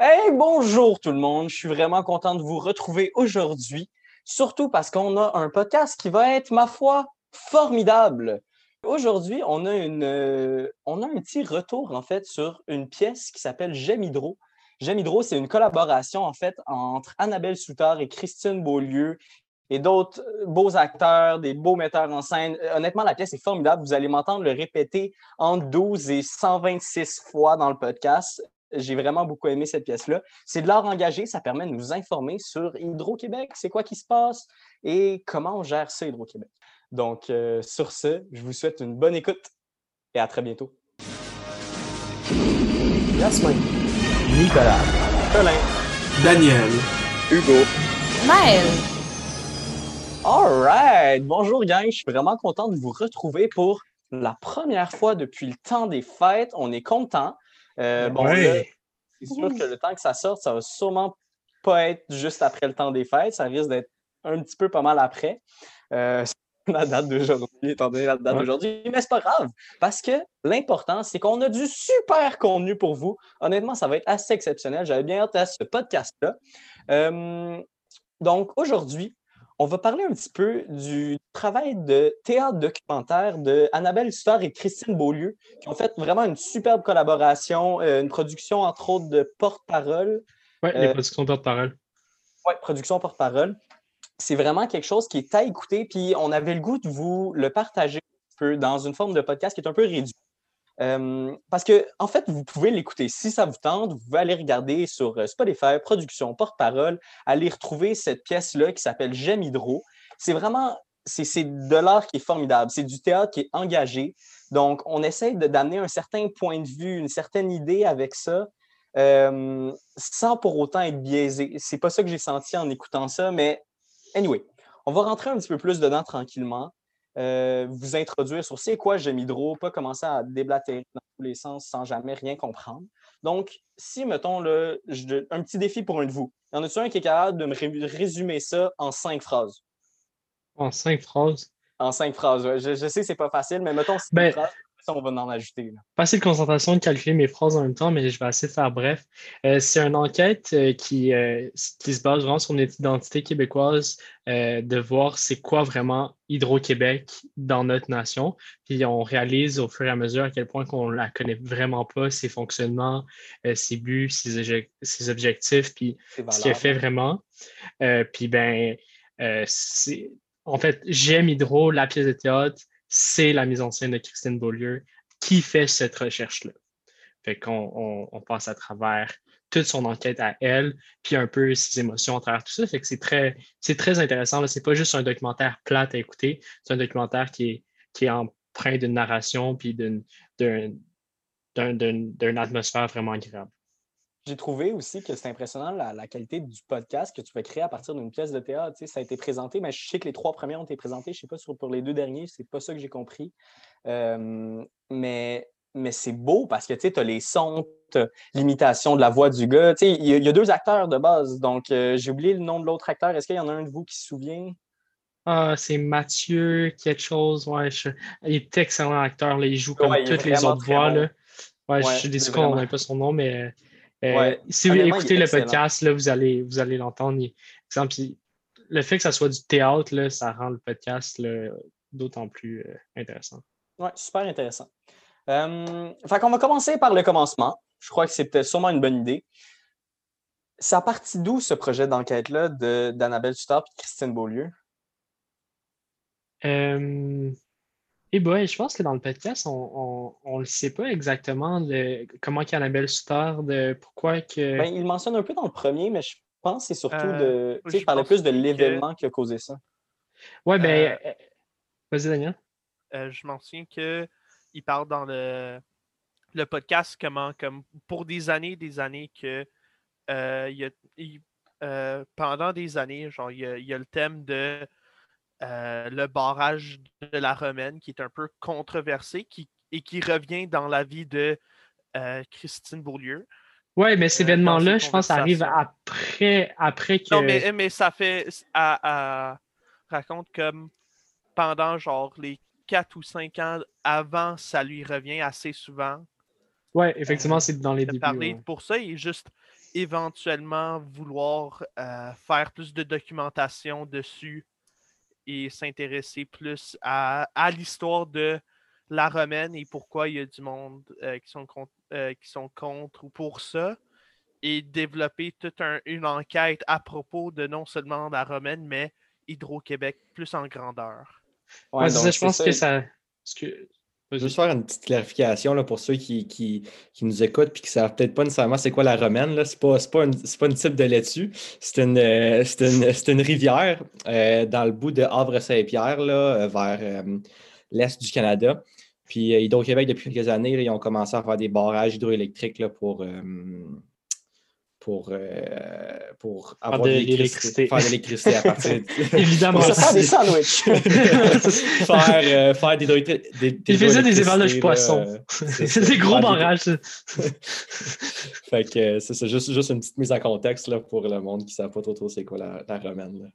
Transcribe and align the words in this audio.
Hey, 0.00 0.30
bonjour 0.30 1.00
tout 1.00 1.10
le 1.10 1.18
monde. 1.18 1.48
Je 1.48 1.56
suis 1.56 1.66
vraiment 1.66 2.04
content 2.04 2.36
de 2.36 2.42
vous 2.42 2.60
retrouver 2.60 3.10
aujourd'hui, 3.16 3.90
surtout 4.24 4.68
parce 4.68 4.92
qu'on 4.92 5.16
a 5.16 5.36
un 5.36 5.50
podcast 5.50 6.00
qui 6.00 6.08
va 6.08 6.36
être, 6.36 6.52
ma 6.52 6.68
foi, 6.68 7.06
formidable. 7.32 8.40
Aujourd'hui, 8.86 9.42
on 9.44 9.66
a 9.66 9.70
euh, 9.70 10.68
un 10.86 11.20
petit 11.20 11.42
retour 11.42 11.96
en 11.96 12.02
fait 12.02 12.26
sur 12.26 12.62
une 12.68 12.88
pièce 12.88 13.32
qui 13.32 13.40
s'appelle 13.40 13.74
J'aime 13.74 14.04
Hydro. 14.04 14.38
J'aime 14.80 15.02
c'est 15.22 15.36
une 15.36 15.48
collaboration 15.48 16.22
en 16.22 16.32
fait 16.32 16.54
entre 16.66 17.16
Annabelle 17.18 17.56
Soutard 17.56 18.00
et 18.00 18.06
Christine 18.06 18.62
Beaulieu 18.62 19.18
et 19.68 19.80
d'autres 19.80 20.20
euh, 20.20 20.46
beaux 20.46 20.76
acteurs, 20.76 21.40
des 21.40 21.54
beaux 21.54 21.74
metteurs 21.74 22.12
en 22.12 22.22
scène. 22.22 22.56
Euh, 22.62 22.76
honnêtement, 22.76 23.02
la 23.02 23.16
pièce 23.16 23.32
est 23.32 23.42
formidable. 23.42 23.82
Vous 23.82 23.94
allez 23.94 24.06
m'entendre 24.06 24.44
le 24.44 24.52
répéter 24.52 25.12
entre 25.38 25.66
12 25.66 26.08
et 26.10 26.22
126 26.22 27.20
fois 27.32 27.56
dans 27.56 27.68
le 27.68 27.76
podcast. 27.76 28.40
J'ai 28.72 28.94
vraiment 28.94 29.24
beaucoup 29.24 29.48
aimé 29.48 29.66
cette 29.66 29.84
pièce-là. 29.84 30.22
C'est 30.46 30.62
de 30.62 30.68
l'art 30.68 30.84
engagé, 30.84 31.26
ça 31.26 31.40
permet 31.40 31.66
de 31.66 31.72
nous 31.72 31.92
informer 31.92 32.38
sur 32.38 32.76
Hydro-Québec, 32.76 33.50
c'est 33.54 33.68
quoi 33.68 33.82
qui 33.82 33.96
se 33.96 34.04
passe 34.06 34.46
et 34.82 35.22
comment 35.26 35.58
on 35.58 35.62
gère 35.62 35.90
ça, 35.90 36.06
Hydro-Québec. 36.06 36.48
Donc, 36.92 37.30
euh, 37.30 37.60
sur 37.62 37.92
ce, 37.92 38.24
je 38.32 38.42
vous 38.42 38.52
souhaite 38.52 38.80
une 38.80 38.94
bonne 38.94 39.14
écoute 39.14 39.50
et 40.14 40.20
à 40.20 40.26
très 40.26 40.42
bientôt. 40.42 40.74
Yasmin. 43.18 43.54
Nicolas. 44.38 44.78
Colin. 45.32 45.52
Daniel. 46.22 46.70
Hugo. 47.30 47.64
Maël. 48.26 48.64
All 50.24 50.62
right. 50.62 51.26
Bonjour, 51.26 51.64
gang. 51.64 51.86
Je 51.86 51.96
suis 51.96 52.04
vraiment 52.10 52.36
content 52.36 52.68
de 52.68 52.76
vous 52.76 52.92
retrouver 52.92 53.48
pour 53.48 53.82
la 54.10 54.36
première 54.40 54.90
fois 54.92 55.14
depuis 55.14 55.46
le 55.46 55.54
temps 55.56 55.86
des 55.86 56.02
fêtes. 56.02 56.50
On 56.54 56.72
est 56.72 56.82
content. 56.82 57.36
Euh, 57.78 58.08
bon, 58.10 58.24
là, 58.24 58.34
c'est 59.20 59.26
sûr 59.26 59.48
que 59.48 59.64
le 59.64 59.76
temps 59.76 59.94
que 59.94 60.00
ça 60.00 60.14
sorte, 60.14 60.42
ça 60.42 60.54
va 60.54 60.60
sûrement 60.60 61.16
pas 61.62 61.88
être 61.88 62.04
juste 62.08 62.42
après 62.42 62.66
le 62.66 62.74
temps 62.74 62.90
des 62.90 63.04
fêtes. 63.04 63.34
Ça 63.34 63.44
risque 63.44 63.68
d'être 63.68 63.90
un 64.24 64.42
petit 64.42 64.56
peu 64.56 64.68
pas 64.68 64.82
mal 64.82 64.98
après. 64.98 65.40
Euh, 65.92 66.24
la 66.68 66.84
date 66.86 67.08
d'aujourd'hui, 67.08 67.70
étant 67.70 67.88
donné 67.88 68.04
la 68.06 68.16
date 68.16 68.34
Ouais. 68.34 68.40
d'aujourd'hui. 68.40 68.82
Mais 68.92 69.00
c'est 69.00 69.08
pas 69.08 69.20
grave, 69.20 69.48
parce 69.80 70.02
que 70.02 70.12
l'important, 70.44 71.02
c'est 71.02 71.18
qu'on 71.18 71.40
a 71.40 71.48
du 71.48 71.66
super 71.66 72.38
contenu 72.38 72.76
pour 72.76 72.94
vous. 72.94 73.16
Honnêtement, 73.40 73.74
ça 73.74 73.88
va 73.88 73.96
être 73.96 74.08
assez 74.08 74.34
exceptionnel. 74.34 74.84
J'avais 74.84 75.02
bien 75.02 75.20
hâte 75.20 75.34
à 75.34 75.46
ce 75.46 75.64
podcast-là. 75.64 76.34
Euh, 76.90 77.62
donc, 78.20 78.50
aujourd'hui, 78.56 79.14
on 79.58 79.66
va 79.66 79.78
parler 79.78 80.04
un 80.04 80.12
petit 80.12 80.30
peu 80.30 80.64
du 80.68 81.18
travail 81.32 81.74
de 81.74 82.14
théâtre 82.24 82.58
documentaire 82.58 83.38
de 83.38 83.68
Annabelle 83.72 84.12
Sutter 84.12 84.36
et 84.42 84.52
Christine 84.52 84.96
Beaulieu, 84.96 85.36
qui 85.60 85.68
ont 85.68 85.74
fait 85.74 85.92
vraiment 85.96 86.24
une 86.24 86.36
superbe 86.36 86.82
collaboration, 86.82 87.80
euh, 87.80 88.00
une 88.00 88.08
production, 88.08 88.60
entre 88.60 88.88
autres, 88.88 89.08
de 89.08 89.32
porte-parole. 89.38 90.22
Ouais, 90.62 90.72
les 90.72 90.86
Euh, 90.86 90.92
productions 90.92 91.24
porte-parole. 91.24 91.76
Oui, 92.46 92.54
production 92.62 93.00
porte-parole. 93.00 93.56
C'est 94.18 94.36
vraiment 94.36 94.66
quelque 94.66 94.86
chose 94.86 95.08
qui 95.08 95.18
est 95.18 95.34
à 95.34 95.42
écouter, 95.42 95.84
puis 95.84 96.14
on 96.16 96.30
avait 96.32 96.54
le 96.54 96.60
goût 96.60 96.78
de 96.78 96.88
vous 96.88 97.32
le 97.34 97.50
partager 97.50 97.98
un 97.98 98.34
peu 98.38 98.56
dans 98.56 98.78
une 98.78 98.94
forme 98.94 99.12
de 99.14 99.20
podcast 99.20 99.54
qui 99.54 99.60
est 99.60 99.68
un 99.68 99.72
peu 99.72 99.82
réduite. 99.82 100.14
Euh, 100.80 101.36
parce 101.50 101.64
que, 101.64 101.86
en 101.98 102.06
fait, 102.06 102.24
vous 102.28 102.44
pouvez 102.44 102.70
l'écouter. 102.70 103.08
Si 103.08 103.30
ça 103.30 103.46
vous 103.46 103.56
tente, 103.60 103.92
vous 103.92 103.98
pouvez 103.98 104.18
aller 104.18 104.34
regarder 104.34 104.86
sur 104.86 105.18
euh, 105.18 105.26
Spotify, 105.26 105.78
production, 105.82 106.34
porte-parole, 106.34 107.00
aller 107.26 107.48
retrouver 107.48 107.94
cette 107.94 108.22
pièce-là 108.22 108.72
qui 108.72 108.82
s'appelle 108.82 109.12
J'aime 109.12 109.42
Hydro. 109.42 109.82
C'est 110.18 110.32
vraiment, 110.32 110.78
c'est 111.04 111.44
de 111.44 111.76
l'art 111.76 112.06
qui 112.06 112.18
est 112.18 112.24
formidable. 112.24 112.70
C'est 112.70 112.84
du 112.84 113.00
théâtre 113.00 113.32
qui 113.32 113.40
est 113.40 113.48
engagé. 113.52 114.14
Donc, 114.50 114.82
on 114.86 115.02
essaye 115.02 115.36
de- 115.36 115.46
d'amener 115.48 115.78
un 115.78 115.88
certain 115.88 116.28
point 116.28 116.60
de 116.60 116.68
vue, 116.68 116.96
une 116.96 117.08
certaine 117.08 117.50
idée 117.50 117.84
avec 117.84 118.14
ça, 118.14 118.46
euh, 118.96 119.72
sans 119.96 120.36
pour 120.36 120.58
autant 120.58 120.80
être 120.80 121.02
biaisé. 121.02 121.56
C'est 121.58 121.78
pas 121.78 121.90
ça 121.90 122.02
que 122.02 122.08
j'ai 122.08 122.18
senti 122.18 122.56
en 122.56 122.70
écoutant 122.70 123.08
ça, 123.08 123.30
mais 123.32 123.62
anyway, 124.14 124.44
on 124.86 124.92
va 124.92 125.02
rentrer 125.02 125.30
un 125.30 125.36
petit 125.38 125.48
peu 125.48 125.58
plus 125.58 125.80
dedans 125.80 126.02
tranquillement. 126.02 126.72
Euh, 127.18 127.66
vous 127.68 127.96
introduire 127.96 128.44
sur 128.44 128.58
c'est 128.60 128.76
quoi 128.76 128.96
J'aime 128.96 129.18
Hydro, 129.18 129.56
pas 129.56 129.72
commencer 129.72 130.06
à 130.06 130.22
déblatérer 130.22 130.86
dans 130.94 131.00
tous 131.16 131.22
les 131.24 131.34
sens 131.34 131.66
sans 131.66 131.84
jamais 131.84 132.14
rien 132.14 132.36
comprendre. 132.36 132.84
Donc, 133.24 133.58
si, 133.76 134.04
mettons, 134.04 134.38
là, 134.40 134.76
je- 134.86 135.26
un 135.30 135.42
petit 135.42 135.58
défi 135.58 135.82
pour 135.82 136.00
un 136.00 136.06
de 136.06 136.12
vous, 136.12 136.32
y 136.52 136.56
en 136.56 136.62
a-tu 136.62 136.78
un 136.78 136.88
qui 136.88 136.98
est 136.98 137.00
capable 137.00 137.38
de 137.38 137.46
me 137.46 137.54
ré- 137.56 137.86
résumer 137.86 138.38
ça 138.38 138.70
en 138.78 138.92
cinq 138.92 139.22
phrases? 139.22 139.64
En 140.54 140.70
cinq 140.70 141.02
phrases? 141.02 141.50
En 141.80 141.90
cinq 141.90 142.14
phrases, 142.14 142.46
ouais. 142.46 142.60
je, 142.60 142.76
je 142.76 142.86
sais 142.86 143.00
que 143.00 143.06
c'est 143.06 143.14
pas 143.16 143.30
facile, 143.30 143.62
mais 143.62 143.72
mettons 143.72 143.98
cinq 143.98 144.08
Ben- 144.12 144.32
phrases, 144.32 144.52
ça, 144.80 144.94
on 144.96 145.02
va 145.02 145.10
en 145.10 145.28
ajouter. 145.28 145.64
là. 145.74 145.80
Pas 145.96 146.04
assez 146.04 146.18
de 146.18 146.22
concentration 146.22 146.74
de 146.74 146.78
calculer 146.78 147.14
mes 147.14 147.28
phrases 147.28 147.56
en 147.56 147.62
même 147.62 147.74
temps, 147.74 147.90
mais 147.90 148.08
je 148.08 148.18
vais 148.18 148.28
essayer 148.28 148.48
de 148.48 148.52
faire 148.54 148.70
bref. 148.70 149.04
Euh, 149.44 149.60
c'est 149.60 149.80
une 149.80 149.96
enquête 149.96 150.50
euh, 150.52 150.72
qui, 150.72 151.12
euh, 151.12 151.48
qui 151.78 151.92
se 151.94 152.00
base 152.02 152.22
vraiment 152.22 152.38
sur 152.38 152.54
notre 152.54 152.74
identité 152.78 153.22
québécoise, 153.22 153.98
de 154.26 154.78
voir 154.78 155.16
c'est 155.18 155.40
quoi 155.40 155.62
vraiment 155.62 156.14
Hydro-Québec 156.28 157.10
dans 157.38 157.64
notre 157.64 157.90
nation. 157.90 158.36
Puis 158.66 158.84
on 158.84 159.02
réalise 159.02 159.58
au 159.58 159.68
fur 159.68 159.86
et 159.86 159.90
à 159.90 159.96
mesure 159.96 160.24
à 160.24 160.30
quel 160.30 160.46
point 160.46 160.66
qu'on 160.66 160.90
la 160.90 161.08
connaît 161.08 161.38
vraiment 161.40 161.86
pas, 161.86 162.10
ses 162.10 162.28
fonctionnements, 162.28 163.06
ses 163.54 163.78
buts, 163.78 164.10
ses, 164.10 164.38
obje- 164.38 164.68
ses 164.82 165.08
objectifs, 165.08 165.74
puis 165.74 165.96
ce 166.30 166.42
qu'elle 166.42 166.54
fait 166.54 166.74
vraiment. 166.74 167.22
Puis 168.12 168.28
ben, 168.28 168.76
c'est 169.46 170.10
en 170.44 170.58
fait, 170.58 170.80
j'aime 170.86 171.28
Hydro, 171.28 171.70
la 171.70 171.86
pièce 171.86 172.06
de 172.06 172.12
théâtre, 172.12 172.62
c'est 172.88 173.32
la 173.32 173.46
mise 173.46 173.60
en 173.60 173.70
scène 173.70 173.92
de 173.92 173.98
Christine 173.98 174.38
Beaulieu 174.38 174.84
qui 175.20 175.42
fait 175.42 175.66
cette 175.66 175.96
recherche-là. 175.96 176.52
Fait 177.24 177.38
qu'on 177.38 178.08
on, 178.12 178.20
passe 178.20 178.48
à 178.48 178.54
travers 178.54 179.12
toute 179.50 179.64
son 179.64 179.84
enquête 179.84 180.20
à 180.20 180.36
elle, 180.40 180.76
puis 181.02 181.16
un 181.16 181.26
peu 181.26 181.54
ses 181.54 181.80
émotions 181.80 182.16
à 182.16 182.20
travers 182.20 182.44
tout 182.44 182.52
ça. 182.52 182.66
Fait 182.66 182.80
que 182.80 182.86
c'est 182.86 183.00
très, 183.00 183.36
c'est 183.60 183.76
très 183.76 183.98
intéressant. 183.98 184.46
C'est 184.46 184.62
pas 184.62 184.74
juste 184.74 184.94
un 184.94 185.02
documentaire 185.02 185.60
plate 185.64 185.94
à 185.94 185.98
écouter, 185.98 186.40
c'est 186.62 186.74
un 186.74 186.76
documentaire 186.76 187.30
qui 187.30 187.50
est, 187.50 187.64
qui 187.92 188.04
est 188.06 188.10
empreint 188.10 188.78
d'une 188.78 188.94
narration 188.94 189.56
puis 189.56 189.74
d'une, 189.74 190.04
d'un- 190.38 190.72
d'un- 191.54 191.74
d'un- 191.74 192.10
d'une 192.14 192.38
atmosphère 192.38 192.86
vraiment 192.86 193.12
agréable. 193.12 193.50
J'ai 194.28 194.36
trouvé 194.36 194.72
aussi 194.72 195.02
que 195.02 195.14
c'est 195.16 195.28
impressionnant 195.30 195.70
la, 195.70 195.94
la 195.94 196.06
qualité 196.06 196.38
du 196.40 196.60
podcast 196.68 197.16
que 197.16 197.22
tu 197.22 197.32
peux 197.32 197.40
créer 197.40 197.62
à 197.62 197.68
partir 197.70 197.94
d'une 197.94 198.10
pièce 198.10 198.30
de 198.30 198.40
théâtre. 198.40 198.76
Tu 198.78 198.86
sais, 198.86 198.92
ça 198.92 199.00
a 199.00 199.02
été 199.02 199.16
présenté, 199.16 199.58
mais 199.60 199.72
je 199.72 199.88
sais 199.88 199.98
que 199.98 200.04
les 200.04 200.12
trois 200.12 200.32
premiers 200.32 200.56
ont 200.56 200.64
été 200.64 200.76
présentés. 200.76 201.14
Je 201.14 201.18
ne 201.18 201.20
sais 201.22 201.26
pas 201.26 201.38
sur, 201.38 201.56
pour 201.56 201.70
les 201.70 201.80
deux 201.80 201.94
derniers, 201.94 202.26
c'est 202.26 202.44
pas 202.46 202.60
ça 202.60 202.74
que 202.74 202.78
j'ai 202.78 202.90
compris. 202.90 203.32
Euh, 203.86 204.62
mais 204.90 205.48
mais 205.74 205.92
c'est 205.92 206.12
beau 206.12 206.46
parce 206.46 206.66
que 206.66 206.74
tu 206.74 206.92
as 206.98 207.04
les 207.04 207.20
sons, 207.20 207.66
l'imitation 208.34 208.96
de 208.96 209.00
la 209.00 209.08
voix 209.10 209.30
du 209.30 209.46
gars. 209.46 209.74
Tu 209.74 209.86
sais, 209.86 209.92
Il 209.92 210.04
y, 210.06 210.12
a- 210.12 210.16
il 210.16 210.24
y 210.24 210.28
a 210.28 210.32
deux 210.32 210.50
acteurs 210.50 210.88
de 210.88 210.98
base, 210.98 211.40
donc 211.40 211.70
euh, 211.70 211.96
j'ai 211.96 212.10
oublié 212.10 212.32
le 212.34 212.40
nom 212.40 212.60
de 212.60 212.66
l'autre 212.66 212.90
acteur. 212.90 213.10
Est-ce 213.10 213.26
qu'il 213.26 213.36
y 213.36 213.40
en 213.40 213.48
a 213.48 213.52
un 213.52 213.62
de 213.62 213.70
vous 213.70 213.84
qui 213.84 213.96
se 213.96 214.06
souvient? 214.06 214.52
Ah, 215.24 215.54
c'est 215.56 215.78
Mathieu, 215.78 216.74
quelque 216.82 217.02
chose. 217.02 217.46
Ouais, 217.48 217.70
je- 217.70 217.90
Il 218.24 218.34
est 218.36 218.58
excellent 218.58 218.98
acteur. 219.00 219.38
Là. 219.38 219.46
Il 219.46 219.56
joue 219.56 219.74
comme 219.74 219.90
Ouais, 219.90 220.04
toutes 220.04 220.24
les 220.24 220.44
autres 220.44 220.64
voix. 220.66 220.88
bon. 220.90 220.96
Là. 220.96 221.00
Ouais, 221.68 221.76
Ouais, 221.76 221.82
je 221.82 221.98
suis 221.98 222.08
déçu 222.08 222.32
qu'on 222.32 222.56
n'ait 222.56 222.66
pas 222.66 222.78
son 222.78 222.96
nom, 222.96 223.12
mais 223.12 223.54
Ouais, 224.02 224.40
si 224.48 224.68
vous 224.68 224.76
écoutez 224.76 225.16
le 225.16 225.26
podcast, 225.28 225.82
là, 225.82 225.92
vous 225.92 226.08
allez, 226.08 226.42
vous 226.42 226.58
allez 226.58 226.76
l'entendre. 226.76 227.20
Exemple, 227.66 227.94
le 228.68 228.82
fait 228.82 228.96
que 228.96 229.02
ça 229.02 229.12
soit 229.12 229.28
du 229.28 229.42
théâtre, 229.42 229.94
là, 229.94 230.08
ça 230.10 230.32
rend 230.32 230.50
le 230.50 230.58
podcast 230.58 231.20
d'autant 231.92 232.28
plus 232.28 232.60
euh, 232.60 232.74
intéressant. 232.96 233.42
Oui, 233.78 233.90
super 233.94 234.22
intéressant. 234.22 234.70
Euh, 235.28 235.92
fait 236.06 236.18
qu'on 236.20 236.30
va 236.30 236.38
commencer 236.38 236.78
par 236.78 236.94
le 236.94 237.02
commencement. 237.02 237.60
Je 237.80 237.88
crois 237.90 238.06
que 238.06 238.12
c'était 238.12 238.44
sûrement 238.44 238.70
une 238.70 238.80
bonne 238.80 239.00
idée. 239.00 239.24
Ça 240.58 240.80
partit 240.80 241.18
d'où 241.20 241.40
ce 241.40 241.54
projet 241.54 241.86
d'enquête-là 241.86 242.48
de- 242.48 242.92
d'Annabelle 242.94 243.34
Sutter 243.34 243.58
et 243.58 243.76
Christine 243.76 244.12
Beaulieu? 244.12 244.50
Euh, 246.44 247.30
et 248.12 248.20
ben, 248.20 248.46
je 248.46 248.56
pense 248.56 248.74
que 248.76 248.82
dans 248.82 248.94
le 248.94 249.00
podcast, 249.00 249.46
on 249.46 250.14
ne 250.24 250.38
le 250.40 250.44
sait 250.44 250.72
pas 250.72 250.84
exactement 250.90 251.60
de 251.60 252.06
comment 252.20 252.44
qu'Annabelle 252.44 252.88
Sutter, 252.88 253.32
de 253.42 253.74
pourquoi 253.80 254.20
que. 254.20 254.58
Ben, 254.58 254.72
il 254.74 254.80
le 254.80 254.86
mentionne 254.86 255.16
un 255.16 255.22
peu 255.22 255.34
dans 255.34 255.44
le 255.44 255.50
premier, 255.52 255.90
mais 255.90 256.02
je 256.02 256.16
pense 256.42 256.64
que 256.64 256.68
c'est 256.74 256.80
surtout 256.80 256.96
Euh, 256.96 257.54
de. 257.54 257.60
Tu 257.64 257.70
sais, 257.70 257.78
je 257.78 257.82
il 257.82 257.86
parlait 257.86 258.04
plus 258.04 258.22
de 258.22 258.30
que- 258.30 258.34
l'événement 258.36 258.94
qui 258.94 259.06
a 259.06 259.10
causé 259.10 259.38
ça. 259.38 259.58
ouais, 260.46 260.58
ben. 260.58 260.92
euh, 260.92 261.08
euh, 261.08 261.12
Vas-y, 261.90 262.08
Daniel. 262.10 262.34
Euh, 262.94 263.10
je 263.10 263.26
m'en 263.26 263.38
souviens 263.38 263.64
qu'il 263.66 264.62
parle 264.64 264.88
dans 264.88 265.04
le, 265.04 265.58
le 266.34 266.46
podcast 266.46 266.96
comment, 267.00 267.32
comme 267.38 267.62
pour 267.86 268.04
des 268.04 268.28
années, 268.30 268.56
des 268.56 268.78
années 268.80 269.10
que 269.20 269.46
euh, 270.10 270.48
il 270.50 270.56
y 270.58 270.64
a- 270.64 270.70
il- 270.96 271.20
euh, 271.62 272.04
pendant 272.16 272.52
des 272.52 272.78
années, 272.78 273.10
genre, 273.10 273.30
il 273.32 273.40
y 273.40 273.46
a, 273.46 273.58
il 273.58 273.64
y 273.66 273.74
a 273.74 273.78
le 273.78 273.84
thème 273.86 274.24
de 274.24 274.66
euh, 275.42 275.88
le 275.90 276.06
barrage 276.06 276.80
de 277.00 277.18
la 277.18 277.34
Romaine 277.34 277.80
qui 277.80 277.90
est 277.90 278.00
un 278.00 278.08
peu 278.08 278.28
controversé 278.40 279.24
qui, 279.24 279.48
et 279.72 279.80
qui 279.82 280.00
revient 280.00 280.46
dans 280.46 280.68
la 280.68 280.84
vie 280.84 281.06
de 281.06 281.38
euh, 281.96 282.22
Christine 282.30 282.82
Beaulieu. 282.82 283.26
Ouais, 283.76 283.96
mais 283.96 284.08
cet 284.08 284.28
euh, 284.28 284.32
événement-là, 284.32 284.78
je 284.78 284.90
pense, 284.90 285.10
arrive 285.10 285.42
après, 285.42 286.54
après 286.58 286.98
que. 286.98 287.14
Non, 287.14 287.22
mais, 287.22 287.52
mais 287.52 287.68
ça 287.68 287.90
fait. 287.90 288.28
Raconte 289.90 290.28
comme 290.34 290.68
pendant 291.34 291.78
genre 291.78 292.12
les 292.18 292.38
4 292.66 292.96
ou 292.96 293.02
5 293.02 293.38
ans 293.38 293.60
avant, 293.84 294.36
ça 294.36 294.62
lui 294.62 294.84
revient 294.84 295.20
assez 295.20 295.52
souvent 295.52 296.04
Ouais, 296.74 296.94
effectivement, 296.96 297.40
c'est 297.40 297.58
dans 297.60 297.74
les 297.74 297.86
débuts. 297.86 297.98
parler 297.98 298.34
ouais. 298.34 298.40
pour 298.44 298.62
ça. 298.62 298.78
Et 298.78 298.96
juste 298.96 299.28
éventuellement 299.74 300.78
vouloir 300.78 301.64
euh, 301.78 302.12
faire 302.14 302.52
plus 302.52 302.72
de 302.72 302.82
documentation 302.82 303.86
dessus 303.86 304.46
et 305.28 305.50
s'intéresser 305.50 306.24
plus 306.24 306.76
à, 306.80 307.28
l'histoire 307.56 308.06
de 308.06 308.40
la 308.90 309.08
romaine 309.08 309.54
et 309.54 309.66
pourquoi 309.70 310.08
il 310.08 310.14
y 310.14 310.18
a 310.18 310.26
du 310.26 310.40
monde 310.40 310.82
euh, 311.02 311.18
qui, 311.18 311.30
sont 311.30 311.46
contre, 311.46 311.72
qui 311.90 312.28
sont 312.28 312.48
contre 312.48 313.04
ou 313.04 313.10
pour 313.10 313.40
ça 313.40 313.76
et 314.42 314.62
développer 314.62 315.32
toute 315.38 315.60
une 315.84 316.06
enquête 316.06 316.62
à 316.66 316.80
propos 316.80 317.30
de 317.30 317.46
non 317.46 317.66
seulement 317.66 318.08
la 318.08 318.24
romaine, 318.24 318.66
mais 318.66 318.94
Hydro-Québec 319.26 319.98
plus 320.14 320.32
en 320.34 320.46
grandeur. 320.46 321.22
je 321.72 322.18
pense 322.18 322.42
que 322.42 322.52
ça. 322.52 322.84
Je 324.10 324.16
juste 324.16 324.36
faire 324.36 324.50
une 324.50 324.64
petite 324.64 324.86
clarification 324.86 325.52
là, 325.52 325.64
pour 325.64 325.78
ceux 325.78 325.96
qui, 325.96 326.26
qui, 326.26 326.62
nous 327.02 327.22
écoutent 327.22 327.48
et 327.48 327.60
qui 327.60 327.66
ne 327.66 327.68
savent 327.68 327.94
peut-être 327.94 328.14
pas 328.14 328.24
nécessairement 328.24 328.56
c'est 328.56 328.70
quoi 328.70 328.82
la 328.82 328.96
romaine. 328.96 329.44
Ce 329.44 329.52
n'est 329.52 329.58
pas, 329.58 329.76
pas, 329.92 330.06
pas 330.38 330.46
une 330.46 330.54
type 330.54 330.74
de 330.74 330.84
laitue. 330.84 331.30
C'est 331.60 331.82
une, 331.82 331.98
euh, 331.98 332.42
une, 332.60 332.84
une, 333.08 333.20
rivière 333.20 333.82
euh, 334.06 334.46
dans 334.46 334.64
le 334.64 334.72
bout 334.72 334.92
de 334.92 335.02
Havre-Saint-Pierre, 335.02 336.00
euh, 336.00 336.48
vers 336.48 337.04
l'est 337.70 338.00
du 338.00 338.10
Canada. 338.10 338.64
Puis 339.04 339.32
Hydro-Québec, 339.44 339.86
depuis 339.86 340.10
quelques 340.10 340.28
années, 340.28 340.52
ils 340.52 340.70
ont 340.70 340.78
commencé 340.78 341.14
à 341.14 341.22
faire 341.22 341.36
des 341.36 341.48
barrages 341.48 341.96
hydroélectriques 341.96 342.66
pour, 342.78 343.04
pour, 344.80 345.10
euh, 345.10 345.98
pour 346.18 346.56
avoir 346.60 346.82
de 346.82 346.90
l'électricité. 346.90 347.66
Faire 347.66 347.78
de 347.78 347.84
l'électricité 347.84 348.36
à 348.36 348.42
partir 348.42 348.80
de... 348.80 349.16
Évidemment. 349.16 349.60
Pour 349.60 349.74
faire 349.74 349.92
des 349.92 350.02
sandwichs. 350.02 350.62
faire, 351.84 352.20
euh, 352.24 352.54
faire 352.54 352.78
des, 352.78 352.86
des, 352.86 353.02
des 353.52 353.60
Il 353.68 353.78
faisait 353.78 354.02
des 354.02 354.20
évaluages 354.20 354.54
de 354.54 354.60
poissons. 354.60 355.18
c'est 355.28 355.86
des 355.86 355.98
gros 355.98 356.20
barrages. 356.20 356.70
fait 358.50 358.64
que 358.64 358.98
c'est 359.00 359.28
juste, 359.28 359.52
juste 359.52 359.70
une 359.70 359.80
petite 359.80 359.98
mise 359.98 360.12
en 360.12 360.20
contexte 360.20 360.68
là, 360.68 360.80
pour 360.80 361.06
le 361.06 361.20
monde 361.20 361.40
qui 361.40 361.52
ne 361.60 361.66
sait 361.66 361.68
pas 361.68 361.82
trop, 361.82 361.94
trop 361.94 362.08
c'est 362.08 362.24
quoi 362.24 362.38
la, 362.38 362.62
la 362.68 362.78
romaine. 362.78 363.18
Là. 363.18 363.28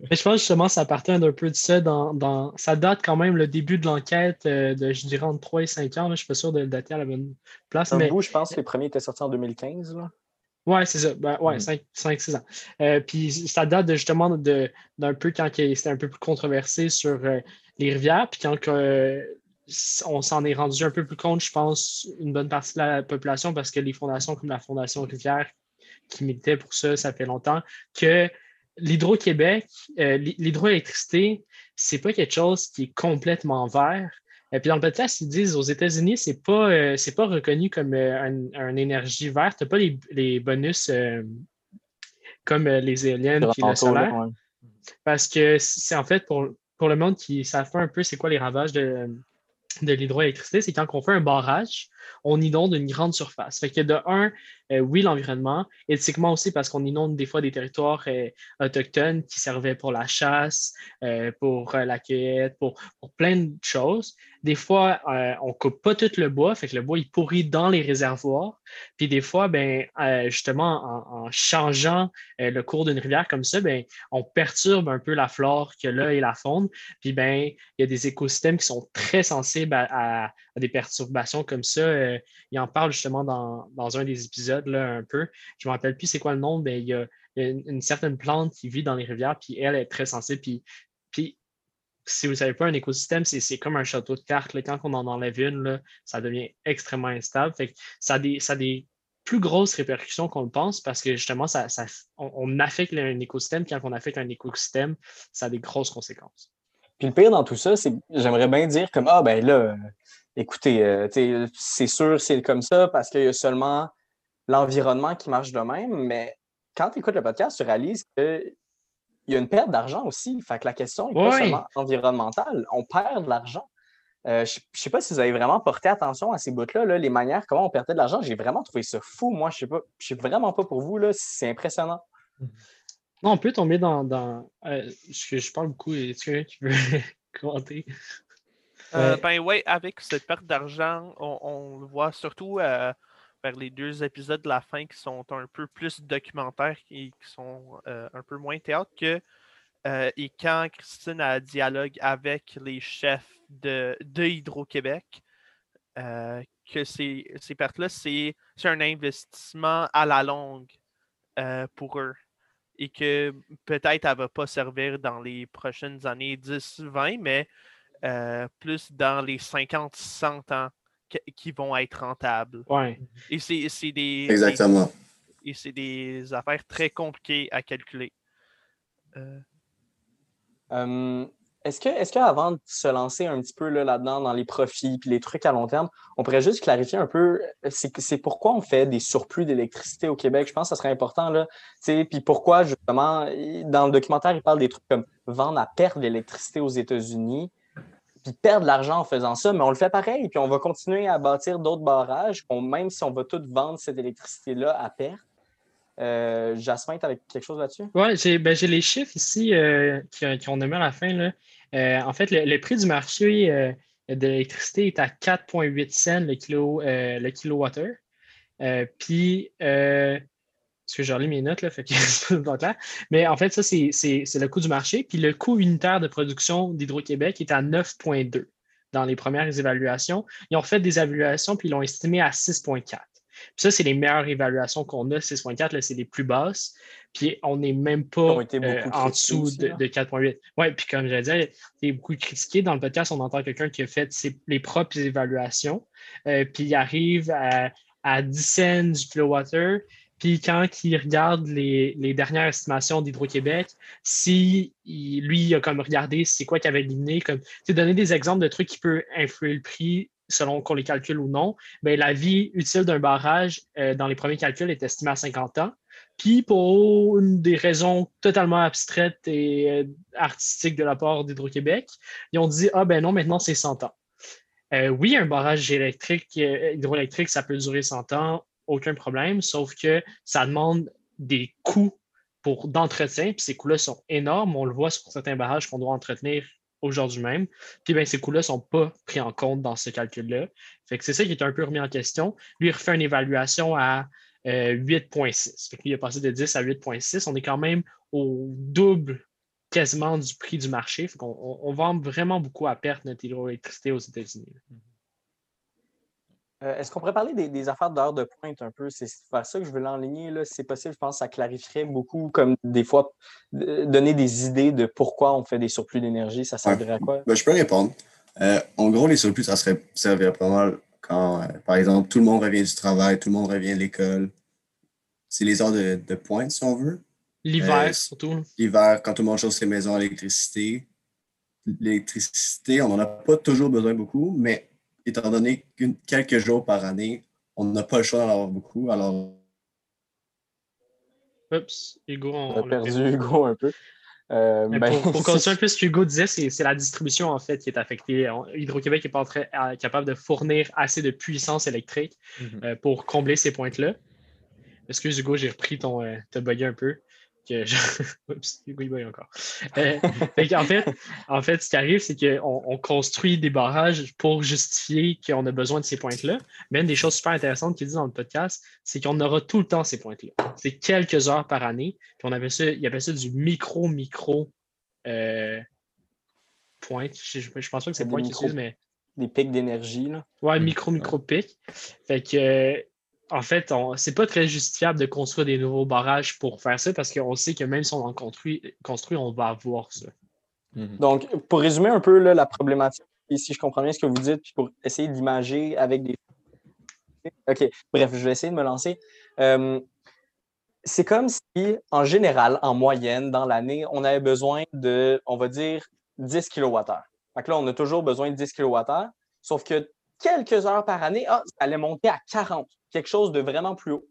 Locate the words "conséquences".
105.90-106.50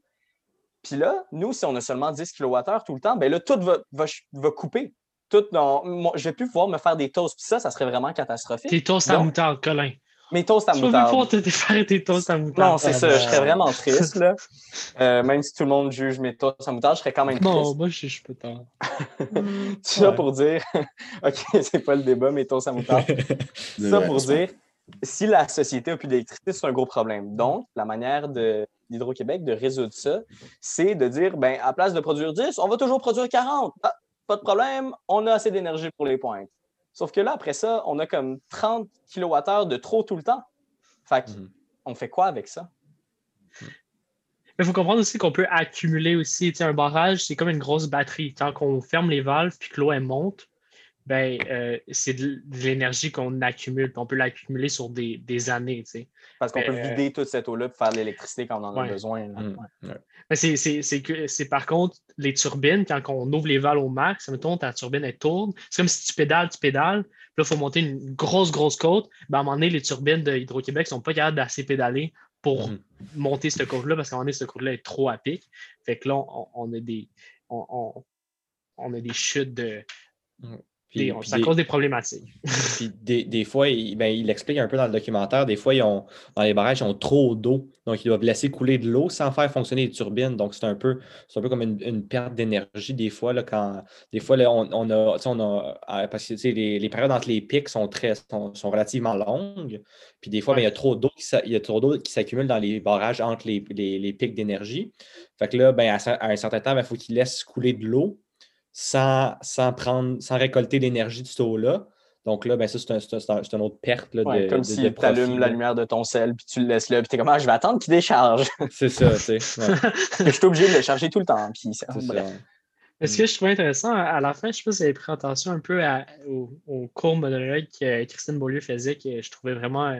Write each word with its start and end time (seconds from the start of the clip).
Puis 0.84 0.96
là, 0.96 1.26
nous, 1.32 1.54
si 1.54 1.66
on 1.66 1.76
a 1.76 1.82
seulement 1.82 2.12
10 2.12 2.32
kWh 2.34 2.62
tout 2.86 2.96
le 2.96 3.02
temps, 3.02 3.16
ben 3.16 3.32
là, 3.32 3.40
tout 3.40 3.60
va, 3.60 3.80
va, 3.92 4.52
couper. 4.52 4.94
Tout 5.30 5.46
dans, 5.52 5.84
je 6.16 6.24
vais 6.30 6.34
plus 6.34 6.46
pouvoir 6.46 6.70
me 6.70 6.78
faire 6.78 6.96
des 6.96 7.12
toasts. 7.12 7.36
Puis 7.36 7.46
ça, 7.46 7.60
ça 7.60 7.72
serait 7.72 7.86
vraiment 7.86 8.14
catastrophique. 8.14 8.70
Tes 8.70 8.84
toasts 8.84 9.10
à 9.10 9.20
moutarde, 9.20 9.62
Colin. 9.62 9.92
Mes 10.32 10.46
toasts 10.46 10.70
à 10.70 10.74
moutarde. 10.74 11.30
Je 11.32 11.38
vais 11.38 11.44
te 11.44 11.50
faire 11.50 11.86
tes 11.86 12.04
toasts 12.04 12.30
à 12.30 12.38
moutarde. 12.38 12.72
Non, 12.72 12.78
c'est 12.78 12.94
ça. 12.94 13.10
Je 13.10 13.20
serais 13.20 13.40
vraiment 13.40 13.72
triste. 13.72 14.16
Là. 14.16 14.36
Euh, 15.00 15.24
même 15.24 15.42
si 15.44 15.54
tout 15.54 15.64
le 15.64 15.70
monde 15.70 15.92
juge 15.92 16.20
mes 16.20 16.36
toasts 16.36 16.68
à 16.68 16.72
moutarde, 16.72 16.96
je 16.96 17.00
serais 17.00 17.14
quand 17.14 17.26
même 17.26 17.40
triste. 17.40 17.54
Non, 17.54 17.76
moi, 17.76 17.88
je 17.88 18.08
suis 18.08 18.22
pas 18.22 18.34
tard. 18.34 18.64
Tout 19.20 19.80
ça 19.82 20.12
pour 20.12 20.32
dire... 20.32 20.64
OK, 21.24 21.36
c'est 21.62 21.80
pas 21.80 21.96
le 21.96 22.04
débat, 22.04 22.32
mes 22.32 22.46
toasts 22.46 22.68
à 22.68 22.72
moutarde. 22.72 23.06
ça 23.80 24.02
pour 24.02 24.18
dire 24.18 24.50
si 25.04 25.28
la 25.28 25.48
société 25.48 25.92
n'a 25.92 25.98
plus 25.98 26.08
d'électricité, 26.08 26.54
c'est 26.54 26.66
un 26.66 26.72
gros 26.72 26.86
problème. 26.86 27.36
Donc, 27.36 27.68
la 27.76 27.86
manière 27.86 28.30
d'Hydro-Québec 28.30 29.44
de 29.44 29.54
résoudre 29.54 29.94
ça, 29.94 30.22
c'est 30.62 30.96
de 30.96 31.08
dire, 31.08 31.38
ben, 31.38 31.60
à 31.62 31.74
place 31.74 31.94
de 31.94 32.00
produire 32.00 32.34
10, 32.34 32.60
on 32.60 32.68
va 32.68 32.78
toujours 32.78 33.02
produire 33.02 33.28
40. 33.28 33.74
Ah, 33.84 33.94
pas 34.28 34.36
de 34.36 34.42
problème, 34.42 34.94
on 35.08 35.26
a 35.28 35.34
assez 35.34 35.52
d'énergie 35.52 35.90
pour 35.96 36.06
les 36.06 36.18
pointes. 36.18 36.50
Sauf 36.94 37.12
que 37.12 37.22
là, 37.22 37.34
après 37.34 37.54
ça, 37.54 37.84
on 37.86 38.00
a 38.00 38.08
comme 38.08 38.40
30 38.50 38.90
kWh 39.14 39.68
de 39.68 39.78
trop 39.78 40.04
tout 40.04 40.16
le 40.16 40.24
temps. 40.24 40.44
Fait 41.06 41.28
mhm. 41.30 41.50
on 41.86 41.96
fait 41.96 42.10
quoi 42.10 42.26
avec 42.26 42.48
ça? 42.48 42.70
Il 44.60 44.66
faut 44.66 44.74
comprendre 44.74 45.00
aussi 45.00 45.20
qu'on 45.20 45.32
peut 45.32 45.46
accumuler 45.50 46.16
aussi. 46.16 46.52
Un 46.60 46.74
barrage, 46.74 47.24
c'est 47.24 47.36
comme 47.36 47.50
une 47.50 47.60
grosse 47.60 47.88
batterie. 47.88 48.34
Tant 48.34 48.52
qu'on 48.52 48.82
ferme 48.82 49.12
les 49.12 49.22
valves 49.22 49.56
puis 49.60 49.70
que 49.70 49.80
l'eau 49.80 49.98
monte, 50.00 50.48
ben, 51.08 51.40
euh, 51.50 51.80
c'est 51.90 52.14
de, 52.14 52.42
l'énergie 52.52 53.12
qu'on 53.14 53.42
accumule. 53.42 53.94
On 53.96 54.06
peut 54.06 54.18
l'accumuler 54.18 54.68
sur 54.68 54.90
des, 54.90 55.50
années. 55.50 55.86
Parce 56.38 56.52
qu'on 56.52 56.62
peut 56.62 56.76
euh, 56.78 56.90
vider 56.90 57.14
toute 57.14 57.30
cette 57.30 57.48
eau-là 57.48 57.70
pour 57.70 57.78
faire 57.78 57.92
de 57.92 57.96
l'électricité 57.96 58.46
quand 58.46 58.60
on 58.62 58.66
en 58.66 58.76
a 58.76 58.88
besoin. 58.88 59.26
Mm, 59.26 59.56
c'est 60.34 61.02
que 61.02 61.28
c'est 61.28 61.48
par 61.48 61.66
contre 61.66 61.96
les 62.18 62.34
turbines, 62.34 62.84
quand 62.86 63.02
on 63.08 63.32
ouvre 63.32 63.48
les 63.48 63.58
valves 63.58 63.82
au 63.82 63.88
max, 63.88 64.28
mettons, 64.28 64.58
ta 64.58 64.74
turbine 64.74 65.06
est 65.06 65.18
tourne. 65.18 65.54
C'est 65.70 65.82
comme 65.82 65.88
si 65.88 66.08
tu 66.08 66.14
pédales, 66.14 66.50
tu 66.50 66.60
pédales. 66.60 67.04
Puis 67.04 67.14
là, 67.38 67.44
il 67.44 67.46
faut 67.46 67.56
monter 67.56 67.80
une 67.80 68.14
grosse, 68.14 68.52
grosse 68.52 68.76
côte. 68.76 69.10
Ben, 69.30 69.38
à 69.38 69.42
un 69.42 69.44
moment 69.46 69.56
donné, 69.56 69.70
les 69.70 69.82
turbines 69.82 70.24
de 70.24 70.36
Hydro-Québec 70.36 70.88
ne 70.88 70.90
sont 70.90 71.02
pas 71.02 71.14
capables 71.14 71.38
d'assez 71.38 71.66
pédaler 71.66 72.12
pour 72.42 72.70
mm-hmm. 72.70 72.80
monter 73.16 73.50
cette 73.50 73.70
côte-là 73.70 73.96
parce 73.96 74.10
qu'à 74.10 74.18
un 74.18 74.20
moment 74.20 74.26
donné, 74.26 74.34
cette 74.34 74.48
côte-là 74.48 74.74
est 74.74 74.84
trop 74.84 75.08
à 75.08 75.18
pic. 75.18 75.50
Fait 75.86 75.98
que 75.98 76.10
là, 76.10 76.22
on, 76.54 76.74
a 76.74 76.80
des. 76.82 77.08
On, 77.48 78.04
on, 78.76 78.94
a 78.94 79.00
des 79.00 79.14
chutes 79.14 79.54
de, 79.54 79.86
ça 81.24 81.40
cause 81.40 81.56
des 81.56 81.64
problématiques. 81.64 82.24
puis 82.78 83.26
des, 83.26 83.44
fois, 83.44 83.70
il, 83.70 83.96
ben, 83.96 84.08
il, 84.08 84.30
explique 84.30 84.58
un 84.58 84.68
peu 84.68 84.78
dans 84.78 84.86
le 84.86 84.92
documentaire, 84.92 85.46
des 85.46 85.56
fois, 85.56 85.74
ils 85.76 85.82
ont, 85.82 86.06
dans 86.36 86.44
les 86.44 86.54
barrages, 86.54 86.80
ils 86.80 86.84
ont 86.84 86.94
trop 86.94 87.36
d'eau. 87.36 87.68
Donc, 87.86 88.04
ils 88.04 88.08
doivent 88.08 88.24
laisser 88.24 88.50
couler 88.50 88.78
de 88.78 88.90
l'eau 88.90 89.10
sans 89.10 89.32
faire 89.32 89.52
fonctionner 89.52 89.86
les 89.86 89.92
turbines. 89.92 90.36
Donc, 90.36 90.54
c'est 90.54 90.66
un 90.66 90.76
peu, 90.76 91.00
un 91.36 91.42
peu 91.42 91.50
comme 91.50 91.62
une, 91.62 92.08
perte 92.08 92.36
d'énergie 92.36 92.94
des 92.94 93.10
fois. 93.10 93.34
Là, 93.34 93.44
quand, 93.44 93.84
des 94.12 94.20
fois, 94.20 94.38
là, 94.38 94.52
on, 94.52 94.70
on, 94.72 94.90
a, 94.90 95.18
on 95.26 95.40
a. 95.40 95.78
Ah, 95.88 96.08
parce 96.08 96.28
que 96.28 96.48
les, 96.48 96.80
les, 96.80 96.90
périodes 96.90 97.12
entre 97.12 97.28
les 97.28 97.42
pics 97.42 97.70
sont, 97.70 97.88
très, 97.88 98.14
sont, 98.16 98.70
relativement 98.70 99.16
longues. 99.16 99.82
Puis 100.22 100.32
des 100.32 100.42
fois, 100.42 100.56
ben, 100.56 100.62
il 100.62 100.64
y 100.64 100.68
a 100.68 100.72
trop 100.72 100.96
d'eau 100.96 101.10
qui, 101.10 101.26
qui 102.04 102.12
s'accumule 102.12 102.48
dans 102.48 102.60
les 102.60 102.80
barrages 102.80 103.22
entre 103.22 103.48
les, 103.48 103.64
les 103.70 104.14
pics 104.14 104.36
d'énergie. 104.36 104.92
Fait 105.38 105.48
que 105.48 105.58
là, 105.58 105.72
ben, 105.72 105.98
à, 105.98 106.28
un 106.28 106.36
certain 106.36 106.60
temps, 106.60 106.78
il 106.78 106.84
faut 106.84 106.96
qu'ils 106.96 107.16
laissent 107.16 107.44
couler 107.44 107.74
de 107.74 107.86
l'eau 107.86 108.20
sans, 108.80 109.74
prendre, 109.74 110.22
sans 110.22 110.38
récolter 110.38 110.78
l'énergie 110.78 111.24
de 111.24 111.28
cette 111.28 111.40
eau-là. 111.40 111.88
Donc 112.26 112.46
là, 112.46 112.58
ben, 112.58 112.68
ça, 112.68 112.78
c'est 112.78 112.92
un, 112.92 113.00
c'est 113.00 113.16
un- 113.16 113.42
c'est 113.42 113.54
une 113.56 113.62
autre 113.62 113.80
perte 113.82 114.14
là, 114.14 114.22
Ouais, 114.22 114.44
de, 114.44 114.50
comme 114.50 114.60
de- 114.60 114.66
si 114.66 114.94
tu 114.94 115.06
allumes 115.06 115.40
la 115.40 115.48
lumière 115.48 115.74
de 115.74 115.84
ton 115.84 116.04
sel, 116.04 116.36
puis 116.36 116.46
tu 116.46 116.60
le 116.60 116.68
laisses 116.68 116.90
là, 116.90 117.00
puis 117.02 117.08
t'es 117.08 117.18
comme, 117.18 117.30
ah, 117.30 117.40
je 117.40 117.46
vais 117.48 117.54
attendre 117.54 117.80
qu'il 117.80 117.92
décharge. 117.92 118.48
C'est 118.70 118.90
ça, 118.90 119.10
tu 119.12 119.40
sais. 119.40 119.62
ouais, 119.62 119.76
je 120.26 120.30
suis 120.30 120.46
obligé 120.46 120.68
de 120.68 120.74
le 120.76 120.82
charger 120.84 121.10
tout 121.10 121.20
le 121.20 121.26
temps. 121.26 121.50
Puis 121.54 121.74
ça- 121.74 121.88
c'est 121.92 122.02
ça, 122.02 122.08
bref. 122.14 122.26
ouais. 122.26 122.40
Mais 123.02 123.08
ce 123.08 123.18
que 123.18 123.26
je 123.26 123.36
trouvais 123.36 123.52
intéressant, 123.52 123.94
à 123.94 124.20
la 124.22 124.34
fin, 124.34 124.52
je 124.52 124.58
sais 124.58 124.64
pas 124.64 124.72
si 124.72 124.78
vous 124.80 124.84
avez 124.84 124.94
pris 124.94 125.12
attention 125.12 125.52
un 125.54 125.60
peu 125.60 125.84
à- 125.84 126.06
au, 126.28 126.52
au 126.68 126.88
court 126.94 127.16
monologue 127.16 127.66
que 127.80 128.04
Christine 128.04 128.38
Beaulieu 128.38 128.60
faisait, 128.62 128.96
que 128.96 129.22
je 129.22 129.32
trouvais 129.32 129.54
vraiment, 129.56 130.00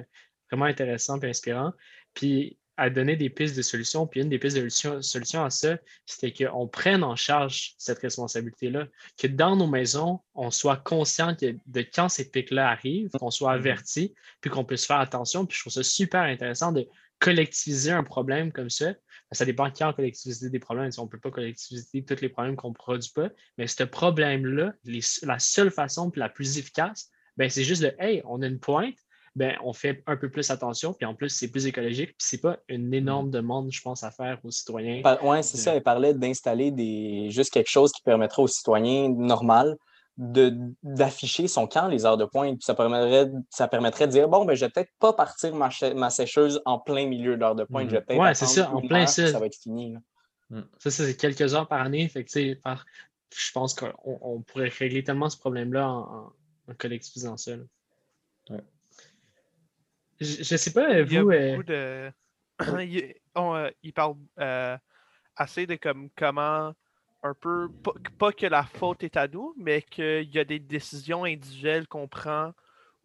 vraiment 0.52 0.66
intéressant 0.66 1.20
et 1.22 1.30
inspirant. 1.30 1.72
Puis 2.14 2.58
elle 2.78 2.94
donnait 2.94 3.16
des 3.16 3.30
pistes 3.30 3.58
de 3.58 3.62
solutions. 3.62 4.08
Puis 4.08 4.22
une 4.22 4.30
des 4.30 4.40
pistes 4.40 4.56
de 4.56 4.62
solution, 4.70 5.02
solution 5.02 5.44
à 5.44 5.50
ça, 5.50 5.78
c'était 6.06 6.32
qu'on 6.32 6.68
prenne 6.68 7.04
en 7.04 7.16
charge 7.16 7.74
cette 7.78 8.00
responsabilité-là. 8.00 8.88
Que 9.18 9.28
dans 9.28 9.56
nos 9.56 9.68
maisons, 9.68 10.20
on 10.36 10.52
soit 10.52 10.78
conscient 10.78 11.36
que 11.36 11.56
de 11.66 11.82
quand 11.82 12.10
ces 12.10 12.30
pics-là 12.30 12.70
arrivent, 12.70 13.10
qu'on 13.12 13.32
soit 13.32 13.54
Mhm. 13.54 13.60
averti, 13.60 14.14
puis 14.42 14.50
qu'on 14.50 14.64
puisse 14.64 14.86
faire 14.86 15.00
attention. 15.00 15.46
Puis 15.46 15.58
je 15.58 15.64
trouve 15.64 15.74
ça 15.74 15.84
super 15.84 16.22
intéressant 16.22 16.72
de 16.72 16.88
collectiviser 17.20 17.92
un 17.92 18.04
problème 18.04 18.52
comme 18.52 18.70
ça. 18.70 18.94
Ça 19.32 19.44
dépend 19.44 19.70
qui 19.72 19.84
en 19.84 19.92
collectivité 19.92 20.50
des 20.50 20.60
problèmes. 20.60 20.92
On 20.98 21.04
ne 21.04 21.10
peut 21.10 21.20
pas 21.20 21.32
collectiviser 21.32 22.04
tous 22.06 22.22
les 22.22 22.30
problèmes 22.30 22.56
qu'on 22.56 22.70
ne 22.70 22.76
produit 22.76 23.12
pas. 23.14 23.30
Mais 23.58 23.68
ce 23.68 23.84
problème-là, 23.84 24.74
la 25.24 25.40
seule 25.40 25.72
façon 25.72 26.12
puis 26.12 26.20
la 26.20 26.30
plus 26.30 26.58
efficace, 26.60 27.10
ben, 27.36 27.50
c'est 27.50 27.64
juste 27.64 27.82
de 27.82 27.94
Hey, 28.00 28.22
on 28.26 28.42
a 28.42 28.48
une 28.48 28.60
pointe, 28.60 28.96
ben, 29.38 29.56
on 29.64 29.72
fait 29.72 30.02
un 30.08 30.18
peu 30.18 30.32
plus 30.32 30.50
attention, 30.50 30.94
puis 30.94 31.06
en 31.06 31.14
plus, 31.14 31.30
c'est 31.30 31.50
plus 31.52 31.68
écologique, 31.68 32.10
puis 32.10 32.18
c'est 32.28 32.42
pas 32.42 32.58
une 32.70 32.92
énorme 32.92 33.30
demande, 33.30 33.72
je 33.72 33.80
pense, 33.82 34.04
à 34.04 34.10
faire 34.10 34.40
aux 34.44 34.50
citoyens. 34.50 35.02
Ouais, 35.22 35.44
c'est 35.44 35.58
de- 35.58 35.62
ça. 35.62 35.76
Elle 35.76 35.84
parlait 35.84 36.16
d'installer 36.16 36.72
des... 36.72 37.30
juste 37.30 37.52
quelque 37.54 37.70
chose 37.70 37.92
qui 37.92 38.02
permettrait 38.02 38.42
aux 38.42 38.48
citoyens 38.48 39.10
normal 39.10 39.78
de- 40.18 40.58
d'afficher 40.82 41.48
son 41.48 41.68
camp 41.68 41.88
les 41.88 42.04
heures 42.04 42.18
de 42.18 42.26
pointe. 42.26 42.56
Puis 42.58 42.64
ça 42.66 42.74
permettrait, 42.74 43.32
ça 43.52 43.68
permettrait 43.68 44.08
de 44.08 44.12
dire 44.14 44.28
bon, 44.28 44.44
ben, 44.44 44.56
je 44.56 44.66
vais 44.66 44.72
peut-être 44.72 44.90
pas 44.98 45.14
partir 45.14 45.54
ma, 45.54 46.10
sécheuse 46.10 46.60
en 46.66 46.80
plein 46.80 47.06
milieu 47.06 47.36
de 47.36 47.40
l'heure 47.42 47.54
de 47.54 47.64
pointe. 47.64 47.90
Je 47.92 47.96
vais 47.98 48.02
peut-être 48.02 48.20
Ouais, 48.20 48.34
c'est 48.34 48.48
ça, 48.48 48.72
en 48.74 48.82
plein 48.82 49.02
heure, 49.02 49.10
ça. 49.10 49.32
Ça 49.32 49.38
va 49.40 49.46
être 49.46 49.56
fini. 49.62 49.94
là. 50.50 50.64
Ça, 50.80 50.90
c'est 50.90 51.16
quelques 51.16 51.54
heures 51.54 51.68
par 51.68 51.82
année. 51.84 52.08
Fait 52.10 52.24
que, 52.24 52.54
par- 52.56 52.86
je 53.38 53.52
pense 53.52 53.76
qu'on 53.76 53.94
on 54.04 54.42
pourrait 54.42 54.70
régler 54.70 55.04
tellement 55.04 55.30
ce 55.30 55.38
problème-là 55.38 55.88
en, 55.88 56.00
en- 56.00 56.34
en 56.72 56.74
collectivisant 56.76 57.38
ça. 57.38 57.52
Ouais. 58.50 58.64
Je, 60.20 60.44
je 60.44 60.56
sais 60.58 60.74
pas, 60.74 61.00
Il 61.02 61.12
y 61.12 61.18
a 61.18 61.24
vous. 61.24 61.32
euh, 61.32 61.52
beaucoup 61.52 61.64
de. 61.64 62.12
il, 62.84 63.14
on, 63.36 63.56
euh, 63.56 63.70
il 63.84 63.94
parle 63.94 64.16
euh, 64.40 64.78
assez 65.36 65.68
de 65.68 65.76
comme 65.76 66.10
comment 66.16 66.74
un 67.24 67.34
peu 67.34 67.70
pas, 67.84 67.92
pas 68.18 68.32
que 68.32 68.46
la 68.48 68.64
faute 68.64 69.04
est 69.04 69.18
à 69.18 69.28
nous, 69.28 69.54
mais 69.58 69.82
qu'il 69.82 70.30
y 70.34 70.40
a 70.40 70.44
des 70.46 70.60
décisions 70.60 71.24
individuelles 71.26 71.88
qu'on 71.88 72.08
prend 72.08 72.54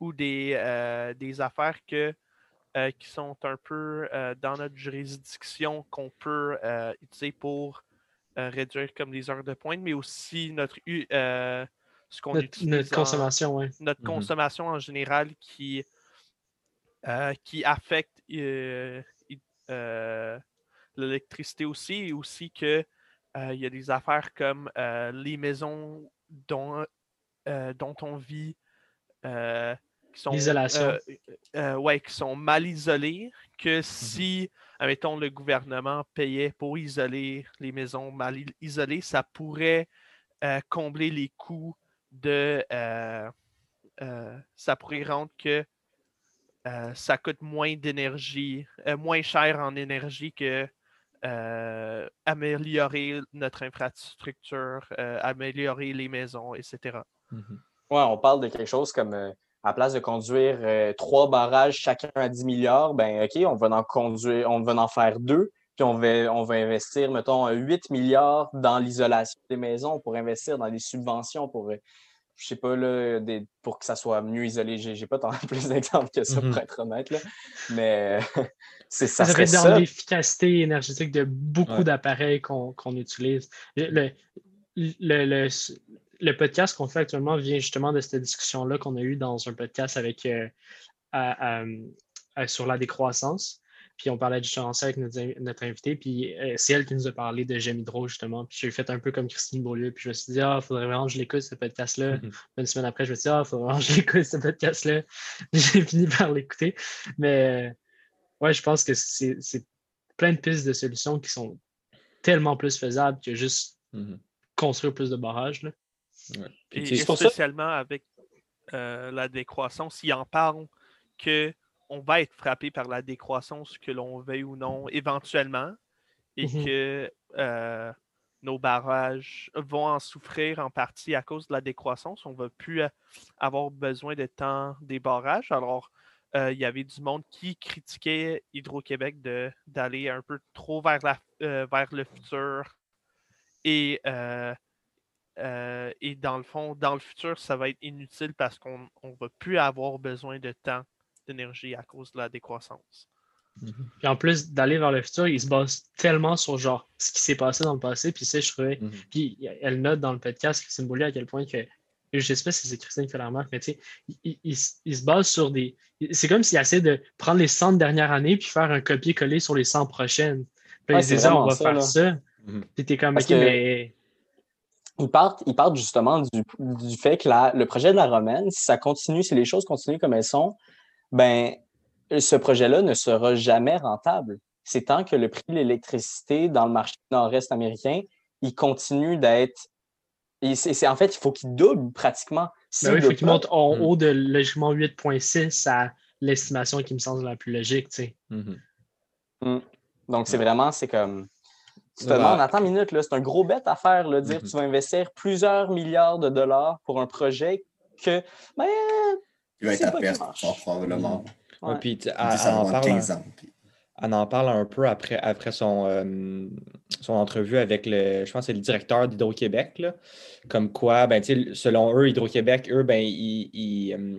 ou 0.00 0.12
des, 0.12 0.54
euh, 0.56 1.14
des 1.14 1.40
affaires 1.40 1.78
que, 1.86 2.14
euh, 2.76 2.90
qui 2.98 3.08
sont 3.08 3.36
un 3.44 3.56
peu 3.56 4.08
euh, 4.12 4.34
dans 4.34 4.56
notre 4.56 4.76
juridiction 4.76 5.84
qu'on 5.90 6.10
peut 6.10 6.58
euh, 6.64 6.92
utiliser 7.02 7.32
pour 7.32 7.82
euh, 8.38 8.48
réduire 8.50 8.92
comme 8.94 9.12
les 9.12 9.28
heures 9.30 9.44
de 9.44 9.54
pointe, 9.54 9.80
mais 9.80 9.92
aussi 9.92 10.52
notre 10.52 10.78
u- 10.86 11.06
euh, 11.12 11.66
ce 12.10 12.20
qu'on 12.22 12.34
notre, 12.34 12.46
utilise 12.46 12.68
notre 12.70 12.92
en- 12.92 12.96
consommation, 12.96 13.56
ouais. 13.56 13.70
notre 13.80 14.00
Mhm. 14.00 14.06
consommation 14.06 14.66
en 14.68 14.78
général 14.78 15.34
qui, 15.40 15.84
euh, 17.08 17.34
qui 17.44 17.64
affecte 17.64 18.22
euh, 18.32 19.02
euh, 19.70 20.38
l'électricité 20.96 21.64
aussi, 21.64 21.94
et 21.94 22.12
aussi 22.12 22.50
que 22.50 22.84
il 23.34 23.54
y 23.54 23.64
a 23.64 23.70
des 23.70 23.90
affaires 23.90 24.34
comme 24.34 24.70
les 24.76 25.38
maisons 25.38 26.10
dont, 26.28 26.84
dont 27.46 27.94
on 28.02 28.16
vit 28.16 28.54
qui 30.12 30.20
sont 30.20 30.32
euh, 30.34 30.98
euh, 31.56 31.74
ouais, 31.76 32.00
qui 32.00 32.12
sont 32.12 32.36
mal 32.36 32.66
isolées, 32.66 33.30
que 33.58 33.82
si, 33.82 34.50
admettons, 34.78 35.16
le 35.16 35.30
gouvernement 35.30 36.04
payait 36.14 36.52
pour 36.52 36.78
isoler 36.78 37.46
les 37.60 37.72
maisons 37.72 38.10
mal 38.10 38.36
isolées, 38.60 39.00
ça 39.00 39.22
pourrait 39.22 39.88
euh, 40.44 40.60
combler 40.68 41.10
les 41.10 41.32
coûts 41.36 41.76
de. 42.10 42.64
ça 44.56 44.76
pourrait 44.76 45.04
rendre 45.04 45.30
que 45.38 45.64
euh, 46.66 46.94
ça 46.94 47.18
coûte 47.18 47.40
moins 47.40 47.74
d'énergie, 47.74 48.66
euh, 48.86 48.96
moins 48.96 49.22
cher 49.22 49.58
en 49.58 49.74
énergie 49.74 50.32
que 50.32 50.68
euh, 51.24 52.08
améliorer 52.26 53.20
notre 53.32 53.62
infrastructure, 53.62 54.86
euh, 54.98 55.18
améliorer 55.22 55.92
les 55.92 56.08
maisons, 56.08 56.54
etc. 56.54 56.98
Mhm. 57.30 57.60
Ouais, 57.90 58.02
on 58.02 58.18
parle 58.18 58.40
de 58.40 58.48
quelque 58.48 58.66
chose 58.66 58.92
comme 58.92 59.14
euh, 59.14 59.30
à 59.62 59.68
la 59.68 59.72
place 59.74 59.92
de 59.92 60.00
conduire 60.00 60.58
euh, 60.62 60.92
trois 60.94 61.28
barrages 61.28 61.76
chacun 61.76 62.10
à 62.14 62.28
10 62.28 62.44
milliards, 62.44 62.94
ben 62.94 63.24
OK, 63.24 63.42
on 63.46 63.54
va 63.54 63.68
en 63.76 63.84
conduire, 63.84 64.50
on 64.50 64.62
va 64.62 64.74
en 64.74 64.88
faire 64.88 65.20
deux, 65.20 65.50
puis 65.76 65.84
on 65.84 65.94
va, 65.94 66.32
on 66.32 66.42
va 66.42 66.54
investir, 66.56 67.10
mettons, 67.10 67.48
8 67.48 67.90
milliards 67.90 68.50
dans 68.52 68.78
l'isolation 68.78 69.40
des 69.48 69.56
maisons 69.56 70.00
pour 70.00 70.16
investir 70.16 70.58
dans 70.58 70.70
des 70.70 70.78
subventions 70.80 71.48
pour, 71.48 71.70
euh, 71.70 71.76
je 72.42 72.48
sais 72.48 72.56
pas, 72.56 72.74
là, 72.76 73.20
des, 73.20 73.46
pour 73.62 73.78
que 73.78 73.84
ça 73.84 73.94
soit 73.96 74.20
mieux 74.22 74.44
isolé. 74.44 74.76
J'ai 74.78 75.06
pas 75.06 75.18
tant 75.18 75.30
plus 75.48 75.68
d'exemples 75.68 76.10
que 76.14 76.24
ça 76.24 76.40
Mhm. 76.40 76.50
pour 76.50 76.58
être 76.60 76.78
honnête, 76.80 77.10
là. 77.10 77.18
mais 77.70 78.18
c'est 78.88 79.06
Ça, 79.06 79.24
ça 79.24 79.32
serait 79.32 79.46
dans 79.46 79.78
l'efficacité 79.78 80.60
énergétique 80.60 81.12
de 81.12 81.24
beaucoup 81.24 81.72
Ouais. 81.78 81.84
d'appareils 81.84 82.40
qu'on 82.40 82.74
utilise. 82.96 83.48
Le, 83.76 84.10
le, 84.76 85.24
le, 85.24 85.48
le 86.20 86.36
podcast 86.36 86.76
qu'on 86.76 86.88
fait 86.88 87.00
actuellement 87.00 87.36
vient 87.36 87.58
justement 87.58 87.92
de 87.92 88.00
cette 88.00 88.22
discussion-là 88.22 88.78
qu'on 88.78 88.96
a 88.96 89.00
eue 89.00 89.16
dans 89.16 89.48
un 89.48 89.52
podcast 89.54 89.96
avec 89.96 90.26
euh, 90.26 90.48
à- 91.12 91.60
à- 91.60 91.64
à- 92.36 92.46
sur 92.48 92.66
la 92.66 92.76
décroissance. 92.78 93.61
Puis 94.02 94.10
on 94.10 94.18
parlait 94.18 94.40
de 94.40 94.44
ça 94.46 94.68
avec 94.82 94.96
notre, 94.96 95.40
notre 95.40 95.62
invité. 95.62 95.94
Puis 95.94 96.36
euh, 96.36 96.54
c'est 96.56 96.72
elle 96.72 96.84
qui 96.84 96.94
nous 96.94 97.06
a 97.06 97.12
parlé 97.12 97.44
de 97.44 97.56
J'aime 97.56 97.78
Hydro, 97.78 98.08
justement. 98.08 98.44
Puis 98.46 98.58
j'ai 98.60 98.72
fait 98.72 98.90
un 98.90 98.98
peu 98.98 99.12
comme 99.12 99.28
Christine 99.28 99.62
Beaulieu. 99.62 99.92
Puis 99.92 100.02
je 100.02 100.08
me 100.08 100.12
suis 100.12 100.32
dit, 100.32 100.40
ah, 100.40 100.58
il 100.60 100.64
faudrait 100.66 100.86
vraiment 100.86 101.06
que 101.06 101.12
je 101.12 101.18
l'écoute, 101.18 101.42
ce 101.42 101.54
podcast-là. 101.54 102.16
Mhm. 102.16 102.32
Une 102.58 102.66
semaine 102.66 102.86
après, 102.86 103.04
je 103.04 103.10
me 103.10 103.14
suis 103.14 103.22
dit, 103.22 103.28
ah, 103.28 103.42
il 103.44 103.48
faudrait 103.48 103.64
vraiment 103.66 103.78
que 103.78 103.84
je 103.92 103.94
l'écoute, 103.96 104.24
ce 104.24 104.36
podcast-là. 104.38 105.02
J'ai 105.52 105.82
fini 105.82 106.08
par 106.08 106.32
l'écouter. 106.32 106.74
Mais 107.16 107.70
euh, 107.70 107.74
ouais, 108.40 108.52
je 108.52 108.60
pense 108.62 108.82
que 108.82 108.92
c'est 108.94 109.36
c'est 109.40 109.64
plein 110.16 110.32
de 110.32 110.38
pistes 110.38 110.66
de 110.66 110.72
solutions 110.72 111.20
qui 111.20 111.30
sont 111.30 111.56
tellement 112.22 112.56
plus 112.56 112.76
faisables 112.76 113.20
que 113.24 113.36
juste 113.36 113.78
Mhm. 113.92 114.18
construire 114.56 114.94
plus 114.94 115.10
de 115.10 115.16
barrages. 115.16 115.62
Là. 115.62 115.70
Ouais. 116.38 116.48
Et, 116.72 116.96
ça- 116.96 117.14
spécialement 117.14 117.68
avec 117.68 118.02
euh, 118.74 119.12
la 119.12 119.28
décroissance, 119.28 120.00
ils 120.02 120.12
en 120.12 120.24
parlent 120.24 120.66
que 121.18 121.54
on 121.92 122.00
va 122.00 122.22
être 122.22 122.34
frappé 122.34 122.70
par 122.72 122.88
la 122.88 123.02
décroissance, 123.02 123.78
que 123.78 123.92
l'on 123.92 124.20
veuille 124.20 124.44
ou 124.44 124.56
non, 124.56 124.88
éventuellement, 124.88 125.74
et 126.36 126.46
Mhm. 126.46 126.64
que 126.64 127.12
euh, 127.38 127.92
nos 128.42 128.58
barrages 128.58 129.50
vont 129.54 129.86
en 129.86 130.00
souffrir 130.00 130.58
en 130.60 130.70
partie 130.70 131.14
à 131.14 131.22
cause 131.22 131.46
de 131.48 131.54
la 131.54 131.60
décroissance. 131.60 132.26
On 132.26 132.32
ne 132.32 132.36
va 132.36 132.50
plus 132.50 132.82
euh, 132.82 132.88
avoir 133.38 133.70
besoin 133.70 134.14
de 134.14 134.26
temps 134.26 134.76
des 134.82 135.00
barrages. 135.00 135.52
Alors, 135.52 135.90
euh, 136.36 136.52
il 136.52 136.58
y 136.58 136.64
avait 136.64 136.84
du 136.84 137.00
monde 137.02 137.24
qui 137.30 137.56
critiquait 137.56 138.42
Hydro-Québec 138.54 139.20
d'aller 139.66 140.08
un 140.08 140.22
peu 140.22 140.40
trop 140.54 140.80
vers, 140.82 141.00
la, 141.04 141.18
euh, 141.42 141.66
vers 141.70 141.88
le 141.92 142.04
futur 142.04 142.74
et 143.64 144.00
euh, 144.06 145.92
et 146.00 146.14
dans 146.16 146.36
le 146.36 146.42
fond, 146.42 146.74
dans 146.74 146.94
le 146.94 147.00
futur, 147.00 147.38
ça 147.38 147.56
va 147.56 147.70
être 147.70 147.78
inutile 147.82 148.34
parce 148.34 148.58
qu'on 148.58 148.78
ne 149.02 149.16
va 149.20 149.28
plus 149.38 149.58
avoir 149.58 149.98
besoin 149.98 150.38
de 150.38 150.52
temps 150.52 150.82
d'énergie 151.26 151.74
à 151.74 151.82
cause 151.82 152.12
de 152.12 152.18
la 152.18 152.28
décroissance. 152.28 153.08
Puis 153.98 154.06
en 154.08 154.16
plus 154.16 154.50
d'aller 154.52 154.78
vers 154.78 154.90
le 154.92 155.02
futur, 155.02 155.28
il 155.28 155.38
se 155.38 155.46
base 155.46 155.82
tellement 155.98 156.36
sur 156.36 156.56
genre 156.56 156.88
ce 156.96 157.12
qui 157.12 157.20
s'est 157.20 157.34
passé 157.36 157.64
dans 157.64 157.74
le 157.74 157.78
passé. 157.80 158.10
Puis 158.10 158.24
ça, 158.24 158.40
je 158.40 158.50
trouvais. 158.50 158.78
Mhm. 158.80 158.90
Puis 159.10 159.38
elle 159.60 159.82
note 159.82 160.00
dans 160.00 160.12
le 160.12 160.18
podcast, 160.18 160.62
Christine 160.62 160.86
Beaulieu, 160.86 161.06
à 161.06 161.12
quel 161.12 161.26
point 161.26 161.44
que. 161.44 161.58
Je 162.14 162.34
sais 162.34 162.44
pas 162.44 162.52
si 162.52 162.66
c'est 162.68 162.76
Christine 162.78 163.04
qui 163.06 163.10
fait 163.12 163.18
la 163.18 163.26
remarque, 163.28 163.48
mais 163.52 163.60
tu 163.60 163.72
sais, 163.72 163.80
il, 164.08 164.16
il- 164.24 164.38
il 164.44 164.56
se- 164.56 164.72
se 164.86 165.02
base 165.04 165.28
sur 165.28 165.50
des. 165.50 165.76
C'est 166.10 166.28
comme 166.28 166.42
s'il 166.42 166.58
essaie 166.58 166.80
de 166.82 167.02
prendre 167.16 167.38
les 167.38 167.48
100 167.48 167.74
dernières 167.74 168.10
années 168.12 168.36
puis 168.36 168.48
faire 168.48 168.70
un 168.70 168.80
copier-coller 168.82 169.40
sur 169.40 169.54
les 169.54 169.64
100 169.64 169.86
prochaines. 169.86 170.44
Puis 170.86 170.96
il 170.96 171.02
c'est 171.04 171.14
disait, 171.16 171.28
on 171.28 171.46
va 171.46 171.54
ça, 171.54 171.64
faire 171.64 171.74
là. 171.74 171.80
ça. 171.80 172.18
Mhm. 172.46 172.64
Puis 172.74 172.84
t'es 172.84 172.96
comme, 172.96 173.14
Parce 173.14 173.26
ok, 173.26 173.30
que- 173.32 173.34
mais. 173.44 173.94
Ils 174.98 175.08
partent, 175.08 175.42
ils 175.46 175.54
partent 175.54 175.76
justement 175.76 176.20
du, 176.20 176.28
du 176.58 176.96
fait 176.98 177.16
que 177.16 177.28
la- 177.28 177.52
le 177.54 177.64
projet 177.66 177.92
de 177.92 177.96
la 177.96 178.06
romaine, 178.06 178.50
si 178.50 178.62
ça 178.62 178.76
continue, 178.76 179.22
si 179.22 179.34
les 179.34 179.44
choses 179.46 179.64
continuent 179.64 179.98
comme 179.98 180.12
elles 180.12 180.22
sont, 180.22 180.54
ben, 181.12 181.54
ce 182.18 182.36
projet-là 182.36 182.82
ne 182.82 182.94
sera 182.94 183.34
jamais 183.34 183.76
rentable. 183.76 184.38
C'est 184.64 184.82
tant 184.86 185.04
que 185.04 185.16
le 185.16 185.28
prix 185.28 185.42
de 185.48 185.54
l'électricité 185.54 186.48
dans 186.48 186.66
le 186.66 186.72
marché 186.72 186.94
nord-est 187.10 187.50
américain, 187.52 188.00
il 188.42 188.54
continue 188.54 189.16
d'être. 189.18 189.68
et 190.44 190.56
c'est- 190.56 190.74
c'est- 190.74 190.88
En 190.88 190.96
fait, 190.96 191.14
il 191.14 191.18
faut 191.18 191.30
qu'il 191.30 191.54
double 191.54 191.92
pratiquement. 191.92 192.48
Ben 192.82 192.90
oui, 192.94 192.98
il 192.98 193.02
faut 193.02 193.12
qu'il 193.12 193.28
monte 193.28 193.46
en 193.50 193.76
Mhm. 193.76 193.80
haut 193.82 193.94
de 193.96 194.06
logiquement 194.08 194.72
8.6 194.72 195.68
à 195.68 195.92
l'estimation 196.20 196.78
qui 196.82 196.94
me 196.94 196.98
semble 196.98 197.24
la 197.24 197.36
plus 197.36 197.52
logique, 197.52 197.88
tu 197.90 198.02
sais. 198.02 198.16
Mhm. 198.30 199.60
Donc, 200.08 200.26
c'est 200.26 200.36
vraiment, 200.38 200.72
c'est 200.72 200.88
comme. 200.88 201.28
Tu 201.96 202.06
te 202.06 202.10
Ouais. 202.10 202.16
demandes, 202.18 202.40
attends 202.40 202.58
une 202.58 202.72
minute, 202.72 202.90
là, 202.90 203.02
c'est 203.02 203.12
un 203.14 203.20
gros 203.20 203.44
bet 203.44 203.62
à 203.66 203.76
faire, 203.76 204.08
là, 204.08 204.20
dire 204.20 204.40
tu 204.40 204.48
vas 204.48 204.62
investir 204.62 205.12
plusieurs 205.12 205.70
milliards 205.70 206.18
de 206.18 206.28
dollars 206.28 206.80
pour 206.84 207.00
un 207.00 207.06
projet 207.06 207.64
que 208.02 208.20
ben, 208.56 208.66
Il 209.62 209.68
va 209.68 209.74
être 209.74 209.84
à 209.84 210.18
marche. 210.26 210.40
fort 210.40 210.56
probablement. 210.60 211.24
Ouais, 211.62 211.74
puis, 211.80 211.98
ça 212.02 212.56
en 212.58 212.64
va 212.64 212.72
parle, 212.72 212.84
15 212.84 213.10
ans. 213.12 213.24
puis- 213.36 213.52
on 214.02 214.10
en 214.12 214.26
parle 214.26 214.48
un 214.48 214.64
peu 214.64 214.88
après, 214.88 215.16
après 215.18 215.52
son, 215.52 215.86
euh, 215.86 216.48
son 217.00 217.12
entrevue 217.12 217.58
avec 217.58 217.86
le, 217.86 218.24
je 218.24 218.32
pense 218.32 218.46
c'est 218.46 218.52
le 218.52 218.58
directeur 218.58 219.06
d'Hydro-Québec, 219.06 219.78
là. 219.78 219.94
comme 220.48 220.72
quoi, 220.72 221.06
ben, 221.06 221.22
selon 221.22 221.96
eux, 221.96 222.08
Hydro-Québec, 222.08 222.68
eux, 222.72 222.82
ben, 222.82 223.00
ils, 223.00 223.48
ils, 223.52 223.94
euh, 223.94 224.18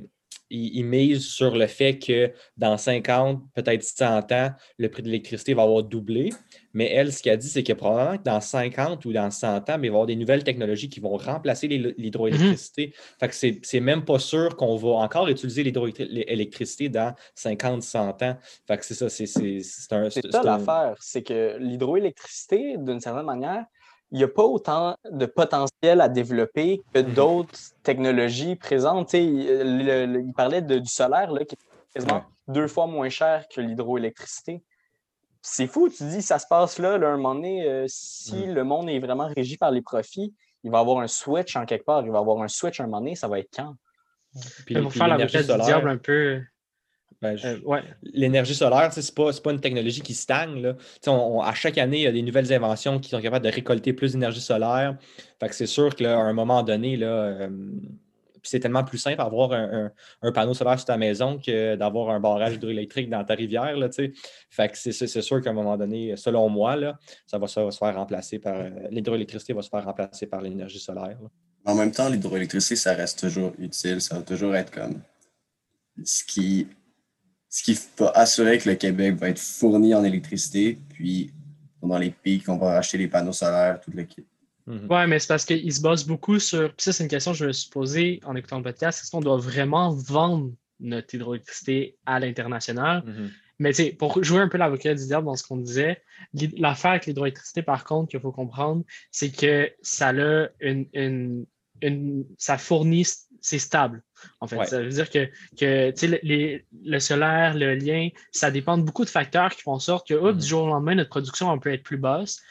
ils- 0.49 0.77
ils 0.77 0.85
misent 0.85 1.25
sur 1.25 1.55
le 1.55 1.67
fait 1.67 1.97
que 1.99 2.31
dans 2.57 2.77
50, 2.77 3.41
peut-être 3.55 3.83
100 3.83 4.31
ans, 4.31 4.51
le 4.77 4.89
prix 4.89 5.01
de 5.01 5.07
l'électricité 5.07 5.53
va 5.53 5.63
avoir 5.63 5.83
doublé. 5.83 6.29
Mais 6.73 6.89
elle, 6.91 7.13
ce 7.13 7.21
qu'elle 7.21 7.37
dit, 7.37 7.47
c'est 7.49 7.63
que 7.63 7.73
probablement 7.73 8.17
que 8.17 8.23
dans 8.23 8.41
50 8.41 9.05
ou 9.05 9.13
dans 9.13 9.29
100 9.31 9.57
ans, 9.69 9.75
il 9.75 9.79
va 9.79 9.85
y 9.85 9.87
avoir 9.89 10.05
des 10.05 10.15
nouvelles 10.15 10.43
technologies 10.43 10.89
qui 10.89 10.99
vont 10.99 11.17
remplacer 11.17 11.67
l'hydroélectricité. 11.67 12.93
Fait 13.19 13.27
que 13.27 13.35
c'est 13.35 13.59
c'est 13.63 13.79
même 13.79 14.05
pas 14.05 14.19
sûr 14.19 14.55
qu'on 14.55 14.75
va 14.75 14.89
encore 14.89 15.27
utiliser 15.27 15.63
l'hydroélectricité 15.63 16.89
dans 16.89 17.13
50, 17.35 17.83
100 17.83 18.21
ans. 18.23 18.37
Fait 18.67 18.77
que 18.77 18.85
c'est 18.85 18.93
ça, 18.95 19.09
c'est 19.09 19.25
c'est- 19.25 19.59
c'est 19.61 19.93
un. 19.93 20.09
C'est 20.09 20.21
c'est 20.21 20.31
ça 20.31 20.41
un- 20.41 20.43
l'affaire, 20.43 20.95
c'est 20.99 21.23
que 21.23 21.57
l'hydroélectricité, 21.59 22.75
d'une 22.77 22.99
certaine 22.99 23.25
manière, 23.25 23.65
il 24.13 24.17
n'y 24.17 24.23
a 24.23 24.27
pas 24.27 24.43
autant 24.43 24.95
de 25.09 25.25
potentiel 25.25 25.99
à 25.99 26.07
développer 26.07 26.81
que 26.93 26.99
Mhm. 26.99 27.13
d'autres 27.15 27.59
technologies 27.81 28.55
présentes. 28.55 29.11
Il, 29.13 29.45
le- 29.47 30.05
le- 30.05 30.21
il 30.21 30.33
parlait 30.33 30.61
de- 30.61 30.77
du 30.77 30.87
solaire, 30.89 31.31
là, 31.31 31.43
qui 31.43 31.55
est 31.55 31.93
quasiment 31.93 32.17
Ouais. 32.47 32.53
deux 32.53 32.67
fois 32.67 32.85
moins 32.87 33.09
cher 33.09 33.45
que 33.53 33.59
l'hydroélectricité. 33.59 34.61
C'est 35.41 35.67
fou, 35.67 35.89
tu 35.89 36.03
dis, 36.05 36.21
ça 36.21 36.37
se 36.39 36.45
passe 36.47 36.77
là, 36.79 36.97
là 36.97 37.09
un 37.09 37.17
moment 37.17 37.35
donné, 37.35 37.67
euh, 37.67 37.85
si 37.87 38.35
Mhm. 38.47 38.53
le 38.53 38.63
monde 38.63 38.89
est 38.89 38.99
vraiment 38.99 39.27
régi 39.27 39.57
par 39.57 39.71
les 39.71 39.81
profits, 39.81 40.33
il 40.63 40.71
va 40.71 40.77
y 40.77 40.81
avoir 40.81 40.99
un 40.99 41.07
switch 41.07 41.55
en 41.55 41.65
quelque 41.65 41.83
part, 41.83 42.03
il 42.05 42.11
va 42.11 42.19
y 42.19 42.21
avoir 42.21 42.41
un 42.41 42.47
switch 42.47 42.79
un 42.79 42.83
moment 42.85 42.99
donné, 42.99 43.15
ça 43.15 43.27
va 43.27 43.39
être 43.39 43.49
quand? 43.55 43.73
puis- 44.65 44.73
puis 44.75 44.89
faire 44.91 45.07
l'énergie 45.09 45.37
l'avocat 45.37 45.57
du 45.57 45.63
diable 45.63 45.89
un 45.89 45.97
peu. 45.97 46.41
Ben, 47.21 47.35
je- 47.35 47.47
euh, 47.47 47.59
ouais. 47.65 47.81
L'énergie 48.01 48.55
solaire, 48.55 48.91
sais, 48.93 49.01
c'est 49.01 49.15
pas, 49.15 49.31
c'est 49.31 49.41
pas 49.43 49.51
une 49.51 49.59
technologie 49.61 50.01
qui 50.01 50.13
stagne. 50.13 50.61
Là. 50.61 50.73
Tu 50.73 50.79
sais, 51.01 51.09
on- 51.09 51.37
on- 51.37 51.41
à 51.41 51.53
chaque 51.53 51.77
année, 51.77 51.97
il 51.99 52.03
y 52.03 52.07
a 52.07 52.11
des 52.11 52.21
nouvelles 52.21 52.51
inventions 52.53 52.99
qui 52.99 53.09
sont 53.09 53.21
capables 53.21 53.45
de 53.45 53.51
récolter 53.51 53.93
plus 53.93 54.13
d'énergie 54.13 54.41
solaire. 54.41 54.97
Fait 55.39 55.49
que 55.49 55.55
c'est 55.55 55.65
sûr 55.67 55.95
qu'à 55.95 56.17
un 56.17 56.33
moment 56.33 56.63
donné, 56.63 56.97
là, 56.97 57.07
euh, 57.07 57.49
puis 58.41 58.49
c'est 58.49 58.59
tellement 58.59 58.83
plus 58.83 58.97
simple 58.97 59.17
d'avoir 59.19 59.53
un, 59.53 59.85
un- 59.85 59.91
un 60.21 60.31
panneau 60.33 60.53
solaire 60.53 60.77
sur 60.77 60.85
ta 60.85 60.97
maison 60.97 61.39
que 61.39 61.75
d'avoir 61.77 62.09
un 62.09 62.19
barrage 62.19 62.55
hydroélectrique 62.55 63.09
dans 63.09 63.23
ta 63.23 63.35
rivière. 63.35 63.77
Là, 63.77 63.87
tu 63.87 63.95
sais. 64.07 64.13
fait 64.49 64.67
que 64.69 64.77
c'est, 64.77 65.21
sûr 65.21 65.41
qu'à 65.41 65.51
un 65.51 65.53
moment 65.53 65.77
donné, 65.77 66.17
selon 66.17 66.49
moi, 66.49 66.75
là, 66.75 66.97
ça, 67.25 67.37
va, 67.37 67.47
ça 67.47 67.63
va 67.63 67.71
se 67.71 67.77
faire 67.77 67.95
remplacer 67.95 68.39
par. 68.39 68.55
euh, 68.59 68.69
l'hydroélectricité 68.91 69.53
va 69.53 69.61
se 69.61 69.69
faire 69.69 69.85
remplacer 69.85 70.25
par 70.27 70.41
l'énergie 70.41 70.79
solaire. 70.79 71.17
là. 71.21 71.29
En 71.65 71.75
même 71.75 71.91
temps, 71.91 72.09
l'hydroélectricité, 72.09 72.75
ça 72.75 72.93
reste 72.93 73.19
toujours 73.21 73.53
utile. 73.57 74.01
Ça 74.01 74.15
va 74.17 74.21
toujours 74.23 74.53
être 74.57 74.69
comme 74.71 74.99
ce 76.03 76.25
qui, 76.25 76.67
ce 77.55 77.61
qui 77.61 77.77
va 77.99 78.09
assurer 78.15 78.57
que 78.57 78.67
le 78.67 78.75
Québec 78.75 79.13
va 79.15 79.29
être 79.29 79.37
fourni 79.39 79.93
en 79.93 80.03
électricité. 80.03 80.79
Puis, 80.89 81.31
pendant 81.79 81.99
les 81.99 82.09
pics, 82.09 82.49
on 82.49 82.57
va 82.57 82.77
acheter 82.77 82.97
les 82.97 83.07
panneaux 83.07 83.31
solaires, 83.31 83.79
tout 83.79 83.91
le 83.93 84.03
kit. 84.05 84.25
Mhm. 84.65 84.87
Ouais, 84.89 85.05
mais 85.05 85.19
c'est 85.19 85.27
parce 85.27 85.45
qu'ils 85.45 85.71
se 85.71 85.79
basent 85.79 86.05
beaucoup 86.07 86.39
sur. 86.39 86.69
Puis 86.69 86.83
ça, 86.85 86.93
c'est 86.93 87.03
une 87.03 87.09
question 87.09 87.31
que 87.31 87.37
je 87.37 87.45
me 87.45 87.51
suis 87.51 87.69
posée 87.69 88.19
en 88.25 88.35
écoutant 88.35 88.57
le 88.57 88.63
podcast. 88.63 89.01
Est-ce 89.03 89.11
qu'on 89.11 89.21
doit 89.21 89.37
vraiment 89.37 89.91
vendre 89.91 90.51
notre 90.79 91.13
hydroélectricité 91.13 91.95
à 92.07 92.19
l'international? 92.19 93.03
Mhm. 93.05 93.29
Mais 93.59 93.69
tu 93.71 93.83
sais, 93.83 93.91
pour 93.91 94.23
jouer 94.23 94.39
un 94.39 94.47
peu 94.47 94.57
l'avocat 94.57 94.95
du 94.95 95.05
diable 95.05 95.25
dans 95.27 95.35
ce 95.35 95.43
qu'on 95.43 95.57
disait, 95.57 96.01
l'affaire 96.57 96.91
avec 96.91 97.05
l'hydroélectricité, 97.05 97.61
par 97.61 97.83
contre, 97.83 98.09
qu'il 98.09 98.19
faut 98.19 98.31
comprendre, 98.31 98.83
c'est 99.11 99.29
que 99.29 99.69
ça 99.83 100.09
a 100.09 100.47
une, 100.59 100.87
une, 100.93 101.45
une- 101.83 102.25
ça 102.39 102.57
fournit, 102.57 103.05
c'est 103.45 103.59
stable. 103.59 104.01
En 104.39 104.47
fait, 104.47 104.55
Ouais. 104.57 104.65
ça 104.65 104.81
veut 104.81 104.87
dire 104.89 105.09
que, 105.09 105.27
le, 105.61 106.19
les- 106.23 106.65
le 106.85 106.99
solaire, 106.99 107.53
l'éolien, 107.55 108.07
ça 108.31 108.49
dépend 108.51 108.77
de 108.77 108.83
beaucoup 108.83 109.03
de 109.03 109.09
facteurs 109.09 109.53
qui 109.53 109.61
font 109.61 109.73
en 109.73 109.79
sorte 109.79 110.07
que, 110.07 110.13
hop, 110.13 110.35
Mhm. 110.35 110.41
du 110.41 110.47
jour 110.47 110.63
au 110.63 110.67
lendemain, 110.67 110.95
notre 110.95 111.09
production 111.09 111.53
elle 111.53 111.59
peut 111.59 111.73
être 111.73 111.83
plus 111.83 111.97
basse. 111.97 112.41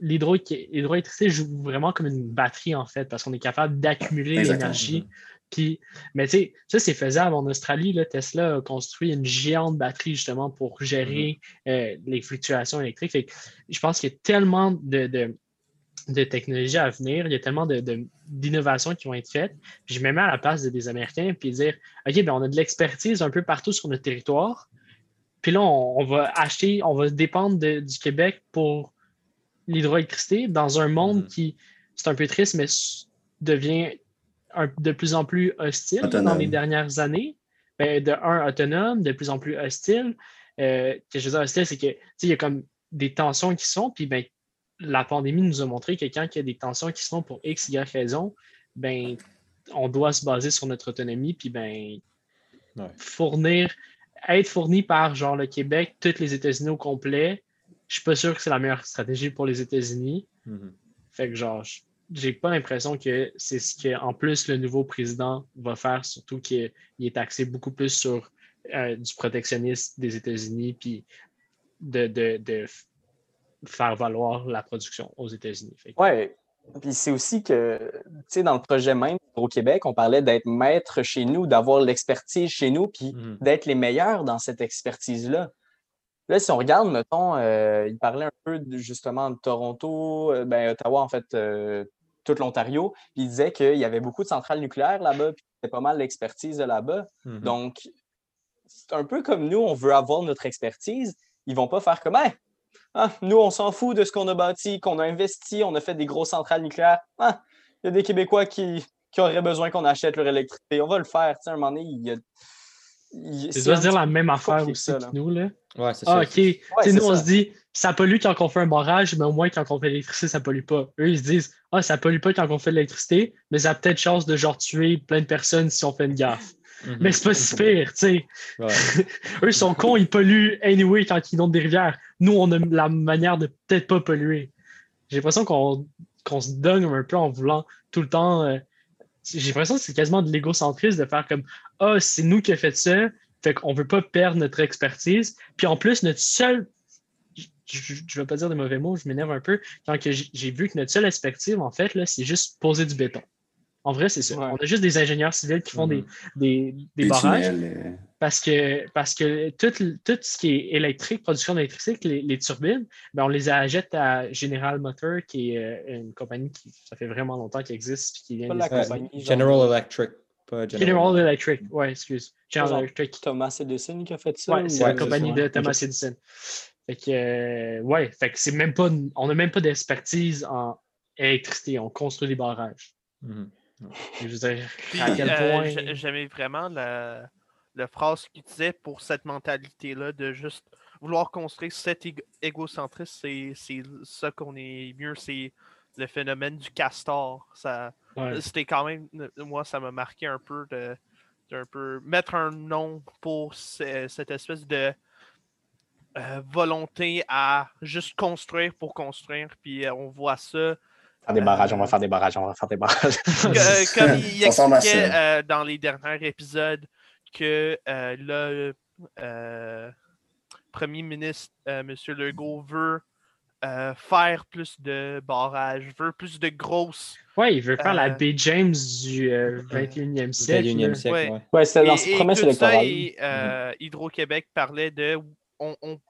L'hydroélectricité 0.00 1.28
joue 1.30 1.62
vraiment 1.62 1.92
comme 1.92 2.06
une 2.06 2.26
batterie, 2.28 2.74
en 2.74 2.86
fait, 2.86 3.04
parce 3.04 3.22
qu'on 3.22 3.32
est 3.32 3.38
capable 3.38 3.78
d'accumuler 3.80 4.42
l'énergie. 4.44 5.06
Puis, 5.50 5.80
mais 6.14 6.26
tu 6.26 6.30
sais, 6.38 6.52
ça, 6.68 6.78
c'est 6.78 6.94
faisable. 6.94 7.34
En 7.34 7.44
Australie, 7.46 7.92
là, 7.92 8.04
Tesla 8.04 8.56
a 8.56 8.60
construit 8.60 9.12
une 9.12 9.24
géante 9.24 9.76
batterie 9.76 10.14
justement 10.14 10.48
pour 10.48 10.80
gérer 10.80 11.40
euh, 11.66 11.96
les 12.06 12.22
fluctuations 12.22 12.80
électriques. 12.80 13.10
Fait 13.10 13.24
que 13.24 13.32
je 13.68 13.78
pense 13.80 13.98
qu'il 14.00 14.10
y 14.10 14.14
a 14.14 14.16
tellement 14.22 14.70
de, 14.70 15.06
de, 15.08 15.36
de 16.14 16.24
technologies 16.24 16.78
à 16.78 16.90
venir, 16.90 17.26
il 17.26 17.32
y 17.32 17.34
a 17.34 17.38
tellement 17.38 17.66
de- 17.66 17.80
de- 17.80 18.06
d'innovations 18.26 18.94
qui 18.94 19.08
vont 19.08 19.14
être 19.14 19.30
faites. 19.30 19.54
Puis 19.86 19.94
je 19.94 20.00
me 20.02 20.12
mets 20.12 20.20
à 20.20 20.28
la 20.30 20.38
place 20.38 20.62
de- 20.62 20.70
des 20.70 20.88
Américains 20.88 21.34
puis 21.38 21.50
dire 21.50 21.74
OK, 22.08 22.14
ben 22.22 22.32
on 22.32 22.42
a 22.42 22.48
de 22.48 22.56
l'expertise 22.56 23.22
un 23.22 23.30
peu 23.30 23.42
partout 23.42 23.72
sur 23.72 23.88
notre 23.88 24.02
territoire. 24.02 24.68
Puis 25.42 25.52
là, 25.52 25.60
on, 25.60 26.00
on 26.00 26.04
va 26.04 26.30
acheter, 26.36 26.82
on 26.84 26.94
va 26.94 27.08
dépendre 27.10 27.58
de- 27.58 27.80
du 27.80 27.98
Québec 27.98 28.42
pour 28.52 28.92
l'hydroélectricité 29.66 30.48
dans 30.48 30.80
un 30.80 30.88
monde 30.88 31.22
Mhm. 31.22 31.28
qui, 31.28 31.56
c'est 31.94 32.08
un 32.08 32.14
peu 32.14 32.26
triste, 32.26 32.54
mais 32.54 32.66
devient 33.40 33.98
un- 34.54 34.70
de 34.78 34.92
plus 34.92 35.14
en 35.14 35.24
plus 35.24 35.52
hostile 35.58 36.02
dans 36.02 36.34
les 36.34 36.46
dernières 36.46 36.98
années. 36.98 37.36
Ben, 37.78 38.02
de 38.02 38.12
un, 38.12 38.46
autonome, 38.46 39.02
de 39.02 39.12
plus 39.12 39.30
en 39.30 39.38
plus 39.38 39.56
hostile. 39.56 40.14
Euh, 40.60 40.94
que 41.10 41.18
je 41.18 41.24
veux 41.24 41.30
dire 41.30 41.40
hostile, 41.40 41.64
c'est 41.64 41.78
que 41.78 41.86
tu 41.86 41.96
sais, 42.18 42.26
il 42.26 42.28
y 42.30 42.32
a 42.32 42.36
comme 42.36 42.62
des 42.92 43.14
tensions 43.14 43.54
qui 43.56 43.66
sont, 43.66 43.90
puis 43.90 44.04
ben, 44.06 44.22
la 44.80 45.04
pandémie 45.04 45.42
nous 45.42 45.60
a 45.60 45.66
montré 45.66 45.96
que 45.96 46.06
quand 46.06 46.26
il 46.34 46.38
y 46.38 46.40
a 46.40 46.44
des 46.44 46.56
tensions 46.56 46.90
qui 46.90 47.04
sont 47.04 47.22
pour 47.22 47.40
X, 47.44 47.68
Y 47.68 47.90
raison, 47.90 48.34
ben, 48.74 49.16
on 49.74 49.88
doit 49.88 50.12
se 50.12 50.24
baser 50.24 50.50
sur 50.50 50.66
notre 50.66 50.90
autonomie, 50.90 51.34
puis 51.34 51.50
ben, 51.50 52.00
Ouais. 52.76 52.90
fournir, 52.96 53.74
être 54.28 54.48
fourni 54.48 54.82
par 54.82 55.14
genre 55.14 55.36
le 55.36 55.46
Québec, 55.46 55.96
tous 56.00 56.18
les 56.20 56.34
États-Unis 56.34 56.70
au 56.70 56.76
complet, 56.76 57.42
je 57.88 57.96
suis 57.96 58.04
pas 58.04 58.14
sûr 58.14 58.34
que 58.34 58.40
c'est 58.40 58.50
la 58.50 58.58
meilleure 58.58 58.84
stratégie 58.84 59.30
pour 59.30 59.46
les 59.46 59.60
États-Unis. 59.60 60.26
Mhm. 60.46 60.72
Fait 61.10 61.28
que 61.28 61.34
genre, 61.34 61.64
j'ai 62.12 62.32
pas 62.32 62.50
l'impression 62.50 62.96
que 62.96 63.32
c'est 63.36 63.58
ce 63.58 63.74
que, 63.74 63.98
en 63.98 64.14
plus, 64.14 64.48
le 64.48 64.56
nouveau 64.56 64.84
président 64.84 65.46
va 65.56 65.74
faire, 65.74 66.04
surtout 66.04 66.40
qu'il 66.40 66.72
est 67.00 67.16
axé 67.16 67.44
beaucoup 67.44 67.72
plus 67.72 67.92
sur 67.92 68.30
euh, 68.72 68.94
du 68.96 69.14
protectionnisme 69.14 70.00
des 70.00 70.16
États-Unis, 70.16 70.74
puis 70.74 71.04
de, 71.80 72.06
de, 72.06 72.66
faire 73.66 73.94
valoir 73.96 74.46
la 74.46 74.62
production 74.62 75.12
aux 75.16 75.28
États-Unis. 75.28 75.76
Ouais. 75.96 76.36
Puis 76.80 76.94
c'est 76.94 77.10
aussi 77.10 77.42
que, 77.42 77.90
tu 78.04 78.10
sais, 78.28 78.42
dans 78.42 78.54
le 78.54 78.60
projet 78.62 78.94
même 78.94 79.18
au 79.34 79.48
Québec, 79.48 79.86
on 79.86 79.94
parlait 79.94 80.22
d'être 80.22 80.46
maître 80.46 81.02
chez 81.02 81.24
nous, 81.24 81.46
d'avoir 81.46 81.80
l'expertise 81.80 82.50
chez 82.50 82.70
nous, 82.70 82.86
puis 82.88 83.12
Mhm. 83.12 83.38
d'être 83.40 83.66
les 83.66 83.74
meilleurs 83.74 84.24
dans 84.24 84.38
cette 84.38 84.60
expertise-là. 84.60 85.50
Là, 86.28 86.38
si 86.38 86.50
on 86.52 86.56
regarde, 86.58 86.88
mettons, 86.90 87.34
euh, 87.36 87.88
il 87.88 87.98
parlait 87.98 88.26
un 88.26 88.30
peu 88.44 88.58
de- 88.60 88.76
justement 88.78 89.30
de 89.30 89.36
Toronto, 89.42 90.32
euh, 90.32 90.44
ben, 90.44 90.70
Ottawa, 90.70 91.00
en 91.00 91.08
fait, 91.08 91.24
euh, 91.34 91.84
tout 92.22 92.34
l'Ontario, 92.38 92.90
puis 93.14 93.24
il 93.24 93.28
disait 93.28 93.50
qu'il 93.52 93.76
y 93.78 93.84
avait 93.84 93.98
beaucoup 94.00 94.22
de 94.22 94.28
centrales 94.28 94.60
nucléaires 94.60 95.02
là-bas, 95.02 95.32
puis 95.32 95.44
c'était 95.56 95.70
pas 95.70 95.80
mal 95.80 95.98
l'expertise 95.98 96.60
là-bas. 96.60 97.06
Mhm. 97.24 97.40
Donc, 97.40 97.88
c'est 98.66 98.92
un 98.92 99.04
peu 99.04 99.22
comme 99.22 99.48
nous, 99.48 99.58
on 99.58 99.74
veut 99.74 99.94
avoir 99.94 100.22
notre 100.22 100.46
expertise. 100.46 101.16
Ils 101.46 101.56
vont 101.56 101.66
pas 101.66 101.80
faire 101.80 101.98
comme 102.00 102.14
Hey, 102.14 102.32
ah, 102.94 103.10
nous, 103.22 103.36
on 103.38 103.50
s'en 103.50 103.72
fout 103.72 103.96
de 103.96 104.04
ce 104.04 104.12
qu'on 104.12 104.26
a 104.28 104.34
bâti, 104.34 104.80
qu'on 104.80 104.98
a 104.98 105.04
investi, 105.04 105.62
on 105.64 105.74
a 105.74 105.80
fait 105.80 105.94
des 105.94 106.06
grosses 106.06 106.30
centrales 106.30 106.62
nucléaires. 106.62 106.98
Ah, 107.18 107.42
il 107.82 107.86
y 107.86 107.88
a 107.88 107.90
des 107.92 108.02
Québécois 108.02 108.46
qui, 108.46 108.84
qui 109.12 109.20
auraient 109.20 109.42
besoin 109.42 109.70
qu'on 109.70 109.84
achète 109.84 110.16
leur 110.16 110.26
électricité. 110.26 110.80
On 110.82 110.86
va 110.88 110.98
le 110.98 111.04
faire. 111.04 111.34
Tu 111.36 111.44
sais, 111.44 111.50
à 111.50 111.52
un 111.54 111.56
moment 111.56 111.72
donné, 111.72 111.84
il 111.84 112.06
y 112.06 112.10
a. 112.10 112.14
il- 113.12 113.46
Tu 113.50 113.52
c'est 113.60 113.64
dois 113.64 113.76
dire 113.76 113.92
la 113.92 114.06
même 114.06 114.30
affaire 114.30 114.68
aussi 114.68 114.82
ça, 114.82 114.94
que 114.94 115.02
là. 115.02 115.10
nous, 115.12 115.30
là. 115.30 115.48
Ouais, 115.78 115.94
c'est 115.94 116.06
Ah, 116.08 116.12
ça. 116.12 116.20
OK. 116.20 116.28
Tu 116.30 116.42
sais, 116.42 116.60
c'est 116.82 116.92
nous, 116.92 117.04
on 117.06 117.14
ça. 117.14 117.20
se 117.20 117.24
dit, 117.24 117.52
ça 117.72 117.92
pollue 117.92 118.16
quand 118.20 118.34
on 118.40 118.48
fait 118.48 118.60
un 118.60 118.66
barrage, 118.66 119.14
mais 119.16 119.24
au 119.24 119.32
moins, 119.32 119.48
quand 119.50 119.64
on 119.70 119.78
fait 119.80 119.88
l'électricité, 119.88 120.28
ça 120.28 120.40
pollue 120.40 120.64
pas. 120.64 120.88
Eux, 120.98 121.08
ils 121.10 121.18
se 121.18 121.22
disent, 121.22 121.54
ah, 121.72 121.82
ça 121.82 121.96
pollue 121.96 122.18
pas 122.20 122.32
quand 122.32 122.50
on 122.50 122.58
fait 122.58 122.72
l'électricité, 122.72 123.34
mais 123.50 123.60
ça 123.60 123.70
a 123.70 123.74
peut-être 123.74 123.98
chance 123.98 124.26
de 124.26 124.36
genre 124.36 124.58
tuer 124.58 124.98
plein 124.98 125.20
de 125.20 125.26
personnes 125.26 125.70
si 125.70 125.84
on 125.84 125.92
fait 125.92 126.06
une 126.06 126.14
gaffe. 126.14 126.52
Mhm. 126.86 126.96
Mais 127.00 127.12
c'est 127.12 127.24
pas 127.24 127.34
si 127.34 127.56
pire, 127.56 127.90
tu 127.92 127.96
sais. 127.98 128.26
Ouais. 128.58 128.66
Eux, 129.42 129.48
ils 129.48 129.52
sont 129.54 129.74
cons, 129.74 129.96
ils 129.96 130.08
polluent 130.08 130.58
anyway 130.62 131.04
quand 131.04 131.20
ils 131.30 131.34
inondent 131.34 131.52
des 131.52 131.60
rivières. 131.60 131.98
Nous, 132.20 132.32
on 132.32 132.50
a 132.52 132.58
la 132.58 132.88
manière 132.88 133.36
de 133.38 133.46
peut-être 133.66 133.86
pas 133.86 134.00
polluer. 134.00 134.50
J'ai 135.10 135.16
l'impression 135.16 135.44
qu'on 135.44 136.40
se 136.40 136.52
donne 136.52 136.84
un 136.84 137.02
peu 137.02 137.16
en 137.16 137.30
voulant 137.30 137.66
tout 137.90 138.00
le 138.02 138.08
temps. 138.08 138.44
euh, 138.44 138.58
J'ai 139.24 139.48
l'impression 139.48 139.74
que 139.76 139.80
c'est 139.80 139.94
quasiment 139.94 140.22
de 140.22 140.30
l'égocentrisme 140.30 140.98
de 140.98 141.04
faire 141.08 141.26
comme 141.26 141.42
Ah, 141.80 141.96
c'est 142.00 142.22
nous 142.22 142.40
qui 142.40 142.52
a 142.52 142.56
fait 142.56 142.76
ça, 142.76 143.08
fait 143.42 143.54
qu'on 143.54 143.74
veut 143.74 143.86
pas 143.86 144.00
perdre 144.02 144.38
notre 144.38 144.60
expertise. 144.60 145.36
Puis 145.56 145.66
en 145.66 145.76
plus, 145.76 146.02
notre 146.02 146.20
seul. 146.20 146.66
Je 147.72 147.92
ne 147.94 148.22
vais 148.22 148.26
pas 148.26 148.36
dire 148.36 148.48
de 148.48 148.54
mauvais 148.56 148.78
mots, 148.78 148.96
je 148.96 149.06
m'énerve 149.08 149.30
un 149.30 149.40
peu. 149.40 149.60
Quand 149.86 149.96
j'ai 150.00 150.50
vu 150.50 150.68
que 150.68 150.76
notre 150.76 150.90
seule 150.90 151.04
expertise, 151.04 151.54
en 151.56 151.70
fait, 151.70 151.92
c'est 152.06 152.24
juste 152.24 152.58
poser 152.60 152.84
du 152.84 152.96
béton. 152.96 153.22
En 153.82 153.92
vrai, 153.92 154.08
c'est 154.10 154.20
ça. 154.22 154.36
Ouais. 154.36 154.44
On 154.52 154.56
a 154.56 154.64
juste 154.66 154.82
des 154.82 154.98
ingénieurs 154.98 155.32
civils 155.32 155.62
qui 155.62 155.72
font 155.72 155.86
Mhm. 155.86 156.04
des, 156.36 156.72
des, 156.72 156.74
des 156.96 157.08
barrages. 157.08 157.46
tunnels, 157.46 157.76
euh, 157.86 157.90
Parce 158.18 158.38
que, 158.40 158.86
parce 158.92 159.14
que 159.14 159.48
tout, 159.50 159.70
tout 160.04 160.18
ce 160.20 160.36
qui 160.36 160.50
est 160.54 160.74
électrique, 160.76 161.22
production 161.22 161.54
d'électricité, 161.54 162.06
les, 162.08 162.20
les 162.22 162.38
turbines, 162.38 162.86
ben 163.14 163.24
on 163.24 163.28
les 163.28 163.48
achète 163.48 163.94
à 163.94 164.30
General 164.32 164.78
Motors, 164.78 165.20
qui 165.26 165.52
est 165.54 165.58
euh, 165.88 166.00
une 166.00 166.12
compagnie 166.12 166.50
qui, 166.50 166.70
ça 166.84 166.94
fait 166.96 167.06
vraiment 167.06 167.36
longtemps 167.38 167.62
qu'elle 167.62 167.76
existe. 167.76 168.16
Puis 168.16 168.22
qui 168.26 168.36
vient 168.36 168.52
la 168.54 168.68
compagnie, 168.68 169.08
genre. 169.14 169.22
General 169.38 169.68
Electric. 169.70 170.10
Pas 170.46 170.68
General 170.68 171.18
Electric, 171.18 171.60
ouais, 171.70 171.92
excuse. 171.92 172.34
General 172.50 172.80
Electric. 172.82 173.18
Thomas 173.22 173.56
Edison 173.60 174.04
qui 174.04 174.12
a 174.12 174.18
fait 174.18 174.36
ça. 174.36 174.56
Ouais, 174.56 174.68
c'est 174.68 174.82
la 174.84 174.94
compagnie 174.94 175.32
de 175.32 175.46
Thomas 175.48 175.78
Edison. 175.80 176.14
Fait 176.86 176.96
que, 176.96 177.10
euh, 177.12 177.80
ouais, 177.82 178.10
fait 178.10 178.30
que 178.30 178.38
c'est 178.38 178.52
même 178.52 178.74
pas, 178.74 178.90
on 179.16 179.26
n'a 179.28 179.34
même 179.34 179.50
pas 179.52 179.60
d'expertise 179.60 180.44
en 180.44 180.76
électricité, 181.16 181.78
on 181.78 181.88
construit 181.88 182.28
des 182.28 182.34
barrages. 182.34 182.92
Mhm. 183.22 183.48
Je 184.20 184.28
veux 184.28 184.38
dire, 184.54 184.68
Puis, 184.90 185.00
à 185.00 185.14
quel 185.16 185.30
euh, 185.30 185.36
point. 185.72 185.94
J'aimais 185.94 186.26
vraiment 186.26 186.68
la, 186.68 187.28
la 187.74 187.86
phrase 187.86 188.26
qu'il 188.28 188.42
disait 188.42 188.72
pour 188.72 189.00
cette 189.00 189.24
mentalité-là 189.24 190.12
de 190.12 190.32
juste 190.32 190.64
vouloir 191.00 191.30
construire 191.30 191.72
cet 191.72 192.04
égo- 192.04 192.22
égocentrisme. 192.42 193.28
C'est 193.54 193.82
ça 194.04 194.30
qu'on 194.30 194.54
est 194.56 194.94
mieux. 194.98 195.14
C'est 195.14 195.52
le 195.96 196.06
phénomène 196.06 196.56
du 196.58 196.70
castor. 196.70 197.48
Ça, 197.54 197.92
Ouais. 198.16 198.40
C'était 198.40 198.64
quand 198.64 198.84
même, 198.84 199.08
moi, 199.36 199.64
ça 199.64 199.78
m'a 199.78 199.92
marqué 199.92 200.26
un 200.26 200.38
peu 200.40 200.66
de, 200.68 200.96
peu 201.70 202.00
mettre 202.04 202.34
un 202.34 202.50
nom 202.50 203.02
pour 203.20 203.54
ce- 203.54 204.08
cette 204.08 204.32
espèce 204.32 204.66
de 204.66 204.92
euh, 206.18 206.42
volonté 206.52 207.22
à 207.28 207.70
juste 207.82 208.16
construire 208.16 208.74
pour 208.74 208.94
construire. 208.94 209.48
Puis 209.62 209.86
euh, 209.86 209.94
on 209.94 210.08
voit 210.08 210.36
ça 210.36 210.74
Faire 211.30 211.34
des 211.34 211.40
barrages, 211.46 211.72
on 211.72 211.78
va 211.78 211.86
faire 211.86 212.00
des 212.00 212.08
barrages, 212.08 212.36
on 212.36 212.46
va 212.46 212.54
faire 212.54 212.68
des 212.68 212.76
barrages. 212.76 213.16
comme 213.94 214.16
il 214.18 214.44
ressemble 214.46 214.74
à 214.74 214.78
expliquait 214.78 215.10
euh, 215.14 215.42
dans 215.42 215.62
les 215.62 215.78
derniers 215.78 216.26
épisodes 216.26 216.84
que 217.32 217.78
euh, 217.88 218.16
le 218.18 218.74
euh, 219.20 219.90
premier 220.72 221.02
ministre, 221.02 221.52
euh, 221.68 221.80
M. 221.80 221.94
Legault, 222.08 222.62
veut 222.68 223.00
euh, 223.64 223.94
faire 223.94 224.44
plus 224.46 224.80
de 224.80 225.20
barrages, 225.24 225.86
veut 225.98 226.12
plus 226.12 226.40
de 226.40 226.48
grosses. 226.48 227.16
Ouais, 227.36 227.54
il 227.54 227.60
veut 227.62 227.76
faire 227.76 227.94
la 227.94 228.06
Euh, 228.06 228.10
Baie 228.10 228.34
James 228.36 228.74
du 229.04 229.30
euh, 229.30 229.62
21e 229.70 230.32
siècle. 230.32 230.66
21e 230.68 230.88
là. 230.88 230.94
siècle, 230.94 231.14
Ouais. 231.14 231.42
ouais. 231.52 231.64
Dans 231.86 231.94
Et- 231.94 231.96
ses 231.96 232.14
promesses 232.16 232.42
électorales. 232.42 232.84
et, 232.86 233.16
euh, 233.20 233.72
Hydro-Québec 233.78 234.48
parlait 234.54 234.90
de 234.90 235.18
on, 235.60 235.76
on- 235.82 236.00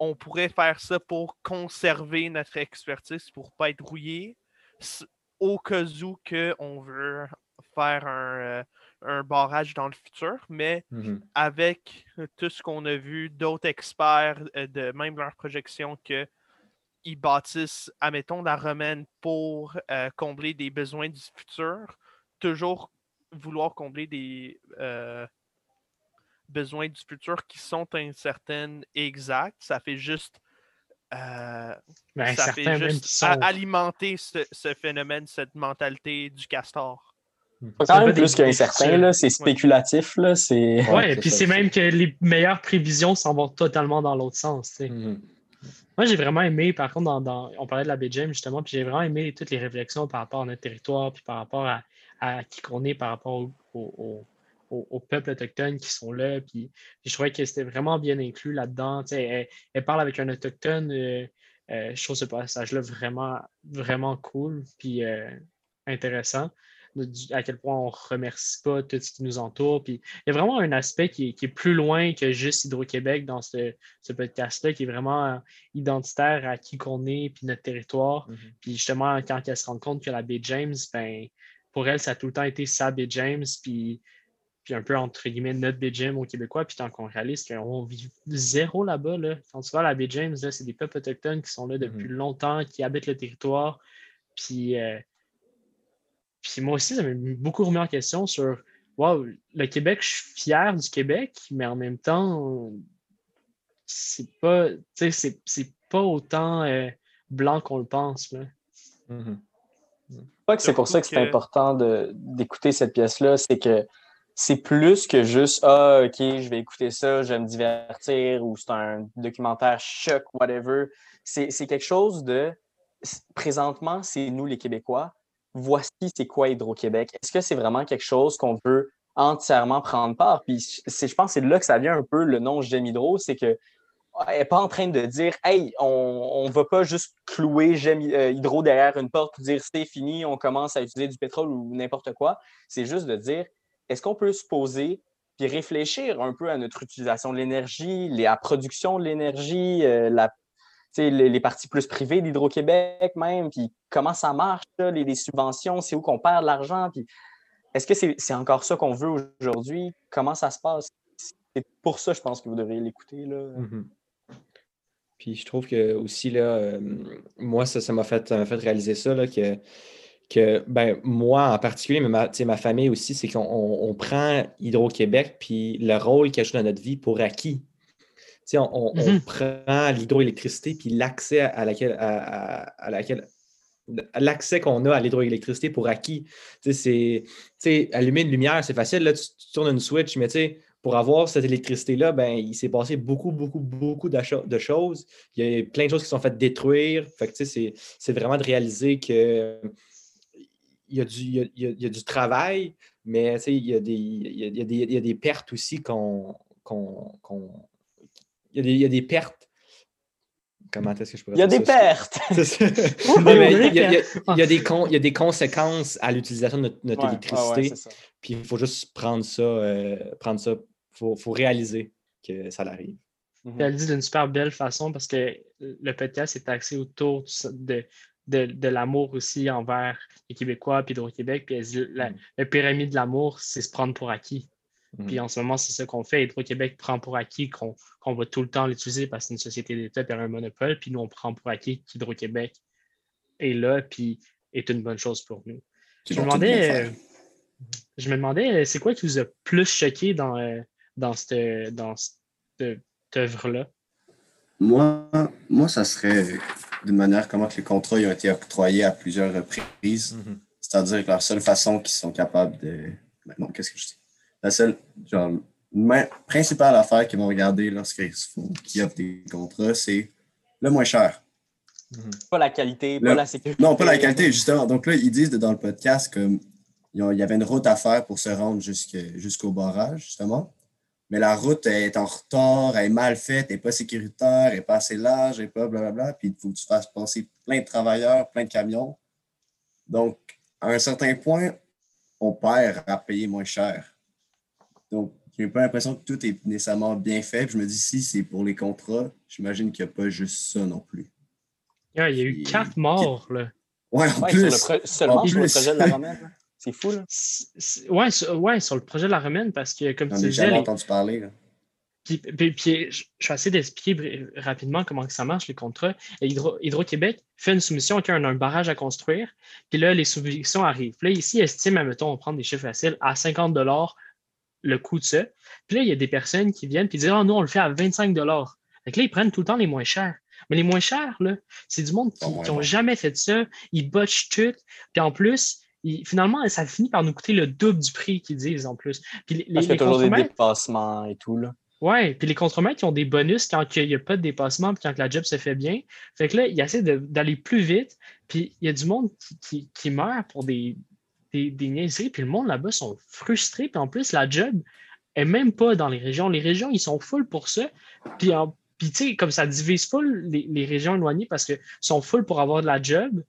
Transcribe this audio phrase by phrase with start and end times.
[0.00, 4.36] on pourrait faire ça pour conserver notre expertise, pour pas être rouillé,
[5.40, 7.26] au cas où que on veut
[7.74, 8.64] faire un, euh,
[9.02, 11.28] un barrage dans le futur, mais Mhm.
[11.34, 12.04] avec
[12.36, 16.26] tout ce qu'on a vu d'autres experts, euh, de même leurs projections, que
[17.04, 21.98] ils bâtissent, admettons, la romaine pour euh, combler des besoins du futur,
[22.40, 22.92] toujours
[23.32, 25.26] vouloir combler des euh,
[26.48, 30.40] besoins du futur qui sont incertaines et exacts, ça fait juste,
[31.14, 31.74] euh,
[32.16, 33.26] Ben, ça fait juste sont.
[33.26, 37.14] alimenter ce, ce phénomène, cette mentalité du castor.
[37.60, 39.12] C'est C'est quand même plus qu'incertain.
[39.12, 40.36] C'est spéculatif, là.
[40.36, 40.54] C'est.
[40.82, 44.36] Ouais, Ouais, et puis c'est même que les meilleures prévisions s'en vont totalement dans l'autre
[44.36, 44.70] sens.
[44.70, 44.88] tu sais.
[44.88, 45.20] Mhm.
[45.96, 48.70] Moi, j'ai vraiment aimé, par contre, dans, dans- on parlait de la James justement, puis
[48.76, 51.82] j'ai vraiment aimé toutes les réflexions par rapport à notre territoire, puis par rapport à,
[52.20, 54.24] à qui qu'on est, par rapport au, au-
[54.70, 56.40] au- au- aux peuples autochtones qui sont là.
[56.40, 56.70] Puis,
[57.02, 59.02] puis je trouvais que c'était vraiment bien inclus là-dedans.
[59.04, 60.90] Tu sais, Elle, elle parle avec un autochtone.
[60.92, 61.26] euh,
[61.70, 65.30] euh, je trouve ce passage-là vraiment, vraiment cool, puis euh,
[65.86, 66.50] intéressant.
[66.96, 69.84] du- à quel point on ne remercie pas tout ce qui nous entoure.
[69.84, 72.64] Puis il y a vraiment un aspect qui est, qui est plus loin que juste
[72.64, 75.40] Hydro-Québec dans ce, ce podcast-là, qui est vraiment
[75.74, 78.28] identitaire à qui qu'on est, puis notre territoire.
[78.28, 78.36] Mhm.
[78.60, 81.26] Puis justement, quand elle se rend compte que la baie James, ben,
[81.72, 84.00] pour elle, ça a tout le temps été sa baie James, puis,
[84.68, 88.10] puis un peu entre guillemets notre James au Québécois, puis tant qu'on réalise qu'on vit
[88.26, 89.36] zéro là-bas, là.
[89.50, 91.78] quand tu vas à la baie James, là, c'est des peuples autochtones qui sont là
[91.78, 93.78] depuis longtemps, qui habitent le territoire,
[94.36, 94.98] puis, euh,
[96.42, 98.62] puis moi aussi, ça m'a beaucoup remis en question sur
[98.98, 102.70] Wow, le Québec, je suis fier du Québec, mais en même temps,
[103.86, 106.90] c'est pas, tu sais, c'est- c'est pas autant euh,
[107.30, 108.32] blanc qu'on le pense.
[108.32, 108.40] Là.
[109.08, 109.40] Mhm.
[110.10, 113.38] Je crois que c'est pour ça que c'est important de- d'écouter cette pièce-là.
[113.38, 113.86] C'est que
[114.40, 118.56] c'est plus que juste Ah, OK, je vais écouter ça, je vais me divertir ou
[118.56, 120.84] c'est un documentaire choc, whatever.
[121.24, 122.52] C'est quelque chose de
[123.34, 125.12] présentement, c'est nous les Québécois.
[125.54, 127.10] Voici c'est quoi Hydro-Québec.
[127.20, 130.44] Est-ce que c'est vraiment quelque chose qu'on veut entièrement prendre part?
[130.44, 133.18] Puis je pense que c'est là que ça vient un peu le nom J'aime Hydro,
[133.18, 133.58] c'est que
[134.28, 138.02] elle n'est pas en train de dire Hey, on ne va pas juste clouer J'aime
[138.02, 141.48] euh, Hydro derrière une porte pour dire c'est fini, on commence à utiliser du pétrole
[141.48, 142.38] ou n'importe quoi.
[142.68, 143.44] C'est juste de dire
[143.88, 145.00] est-ce qu'on peut se poser
[145.36, 150.10] puis réfléchir un peu à notre utilisation de l'énergie, la production de l'énergie, euh,
[150.96, 155.80] les, les parties plus privées d'Hydro-Québec même, puis comment ça marche, là, les, les subventions,
[155.80, 157.06] c'est où qu'on perd l'argent, puis
[157.74, 159.92] est-ce que c'est encore ça qu'on veut aujourd'hui?
[160.10, 160.88] Comment ça se passe?
[161.54, 163.26] C'est pour ça, je pense que vous devriez l'écouter.
[163.26, 163.88] Mhm.
[165.18, 166.80] Puis je trouve que aussi, là, euh,
[167.36, 169.58] moi, ça, ça m'a fait, fait réaliser ça, là, que,
[170.28, 174.44] que ben, moi en particulier, mais ma, ma famille aussi, c'est qu'on on- on prend
[174.60, 177.62] Hydro-Québec, puis le rôle qu'il a joué dans notre vie pour acquis.
[178.54, 179.20] On, on- on Mhm.
[179.20, 183.26] prend l'hydroélectricité, puis l'accès à laquelle, à, à- à laquelle
[184.18, 186.24] l'accès qu'on a à l'hydroélectricité pour acquis.
[186.60, 187.24] C'est,
[187.92, 190.28] allumer une lumière, c'est facile, là, tu, tu tournes une switch, mais
[190.82, 195.06] pour avoir cette électricité-là, ben, il s'est passé beaucoup, beaucoup, beaucoup de choses.
[195.36, 197.06] Il y a plein de choses qui sont faites détruire.
[197.18, 199.60] Fait c'est, vraiment de réaliser que
[200.96, 202.74] y a du, il y a- il y a- il y a du travail,
[203.04, 204.92] mais tu sais, il y a des, il y a, il y a des, il
[204.92, 206.34] y a des pertes aussi qu'on.
[206.62, 207.68] qu'on- qu'on-
[208.52, 209.48] il, y a des, il y a des pertes.
[210.70, 211.78] Comment est-ce que je pourrais Il y a dire des ça?
[211.78, 212.18] pertes!
[212.30, 212.36] Il
[214.38, 217.08] y a- des con- il y a des conséquences à l'utilisation de notre, notre Ouais,
[217.10, 217.60] électricité.
[217.88, 217.94] ouais.
[218.20, 220.56] Puis il faut juste prendre ça, euh, prendre ça.
[220.92, 221.92] faut, faut réaliser
[222.26, 222.96] que ça arrive.
[223.44, 227.24] Puis Elle le dit d'une super belle façon parce que le podcast est axé autour
[227.52, 227.86] du-
[228.28, 231.46] de, de, l'amour aussi envers les Québécois puis Hydro-Québec.
[231.46, 232.44] Puis elle dit la, mm.
[232.50, 234.48] pyramide de l'amour, c'est se prendre pour acquis.
[234.96, 235.06] Mm.
[235.06, 236.24] Puis en ce moment, c'est ça qu'on fait.
[236.24, 237.74] Hydro-Québec prend pour acquis qu'on
[238.06, 240.78] va tout le temps l'utiliser parce que c'est une société d'État et un monopole.
[240.78, 242.54] Puis nous, on prend pour acquis qu'Hydro-Québec
[243.38, 244.20] est là puis
[244.52, 245.62] est une bonne chose pour nous.
[246.08, 246.90] Je me, demandais,
[247.98, 250.60] je me demandais, c'est quoi qui vous a plus choqué dans, euh,
[250.96, 252.80] dans cette, dans cette
[253.14, 253.68] œuvre-là?
[254.58, 255.08] Moi,
[255.50, 256.38] moi, ça serait
[256.88, 260.16] d'une manière comment les contrats ont été octroyés à plusieurs reprises.
[260.16, 260.38] Mm-hmm.
[260.60, 262.92] C'est-à-dire que la seule façon qu'ils sont capables de.
[263.26, 263.98] Ben non, qu'est-ce que je dis?
[264.42, 265.32] La seule, genre,
[266.26, 270.12] principale affaire qu'ils vont regarder lorsqu'ils font, qui offrent des contrats, c'est
[270.60, 271.22] le moins cher.
[271.92, 272.28] Mm-hmm.
[272.30, 273.62] Pas la qualité, pas la sécurité.
[273.62, 274.66] Non, pas la qualité, justement.
[274.66, 276.38] Donc là, ils disent dans le podcast qu'il
[276.94, 280.54] y avait une route à faire pour se rendre jusqu'au barrage, justement
[281.10, 284.56] mais la route est en retard, elle est mal faite, elle n'est pas sécuritaire, elle
[284.56, 286.12] n'est pas assez large, elle n'est pas blablabla.
[286.14, 288.96] Puis il faut que tu fasses passer plein de travailleurs, plein de camions.
[289.88, 290.18] Donc,
[290.60, 291.52] à un certain point,
[292.20, 293.96] on perd à payer moins cher.
[294.90, 297.48] Donc, je n'ai pas l'impression que tout est nécessairement bien fait.
[297.48, 300.66] je me dis, si c'est pour les contrats, j'imagine qu'il n'y a pas juste ça
[300.66, 301.10] non plus.
[301.94, 303.48] il y a eu quatre morts, là.
[303.90, 304.50] Ouais, en plus.
[304.84, 306.36] seulement sur le projet de la romaine.
[306.58, 307.04] C'est fou, là.
[307.88, 310.48] Ouais, sur, ouais, sur le projet de la Romaine, parce que, comme tu disais.
[310.48, 311.28] J'ai entendu parler, là.
[312.04, 315.94] Puis, puis, je vais essayer d'expliquer rapidement comment ça marche, les contrats.
[316.22, 319.28] Hydro-Québec fait une soumission qui a un, barrage à construire,
[319.68, 320.96] puis là, les soumissions arrivent.
[321.02, 323.56] Là, ici, estime, mettons, on prend des chiffres faciles, à 50
[324.62, 325.24] le coût de ça.
[325.66, 327.42] Puis là, il y a des personnes qui viennent et disent Ah, oh, nous, on
[327.42, 330.14] le fait à 25 Donc là, ils prennent tout le temps les moins chers.
[330.50, 331.36] Mais les moins chers, là,
[331.68, 333.44] c'est du monde qui n'ont jamais fait ça.
[333.72, 334.54] Ils botchent tout.
[334.92, 335.60] Puis en plus,
[336.04, 339.00] finalement, ça finit par nous coûter le double du prix qu'ils disent en plus.
[339.26, 341.36] Puis les, Parce qu'il y a toujours des dépassements et tout.
[341.36, 341.54] Là.
[341.80, 344.74] Oui, puis les contremaîtres, qui ont des bonus quand il n'y a pas de dépassement
[344.74, 345.80] puis quand la job se fait bien.
[346.16, 347.96] Fait que là, ils essaient d'aller plus vite,
[348.26, 350.76] puis il y a du monde qui, qui, meurt pour des,
[351.32, 354.60] des, des niaiseries, puis le monde là-bas sont frustrés, puis en plus, la job
[355.14, 356.28] est même pas dans les régions.
[356.28, 357.70] Les régions, ils sont full pour ça,
[358.18, 358.32] puis,
[358.76, 362.24] puis tu sais, comme ça divise full les, les, régions éloignées parce qu'ils sont full
[362.24, 363.22] pour avoir de la job,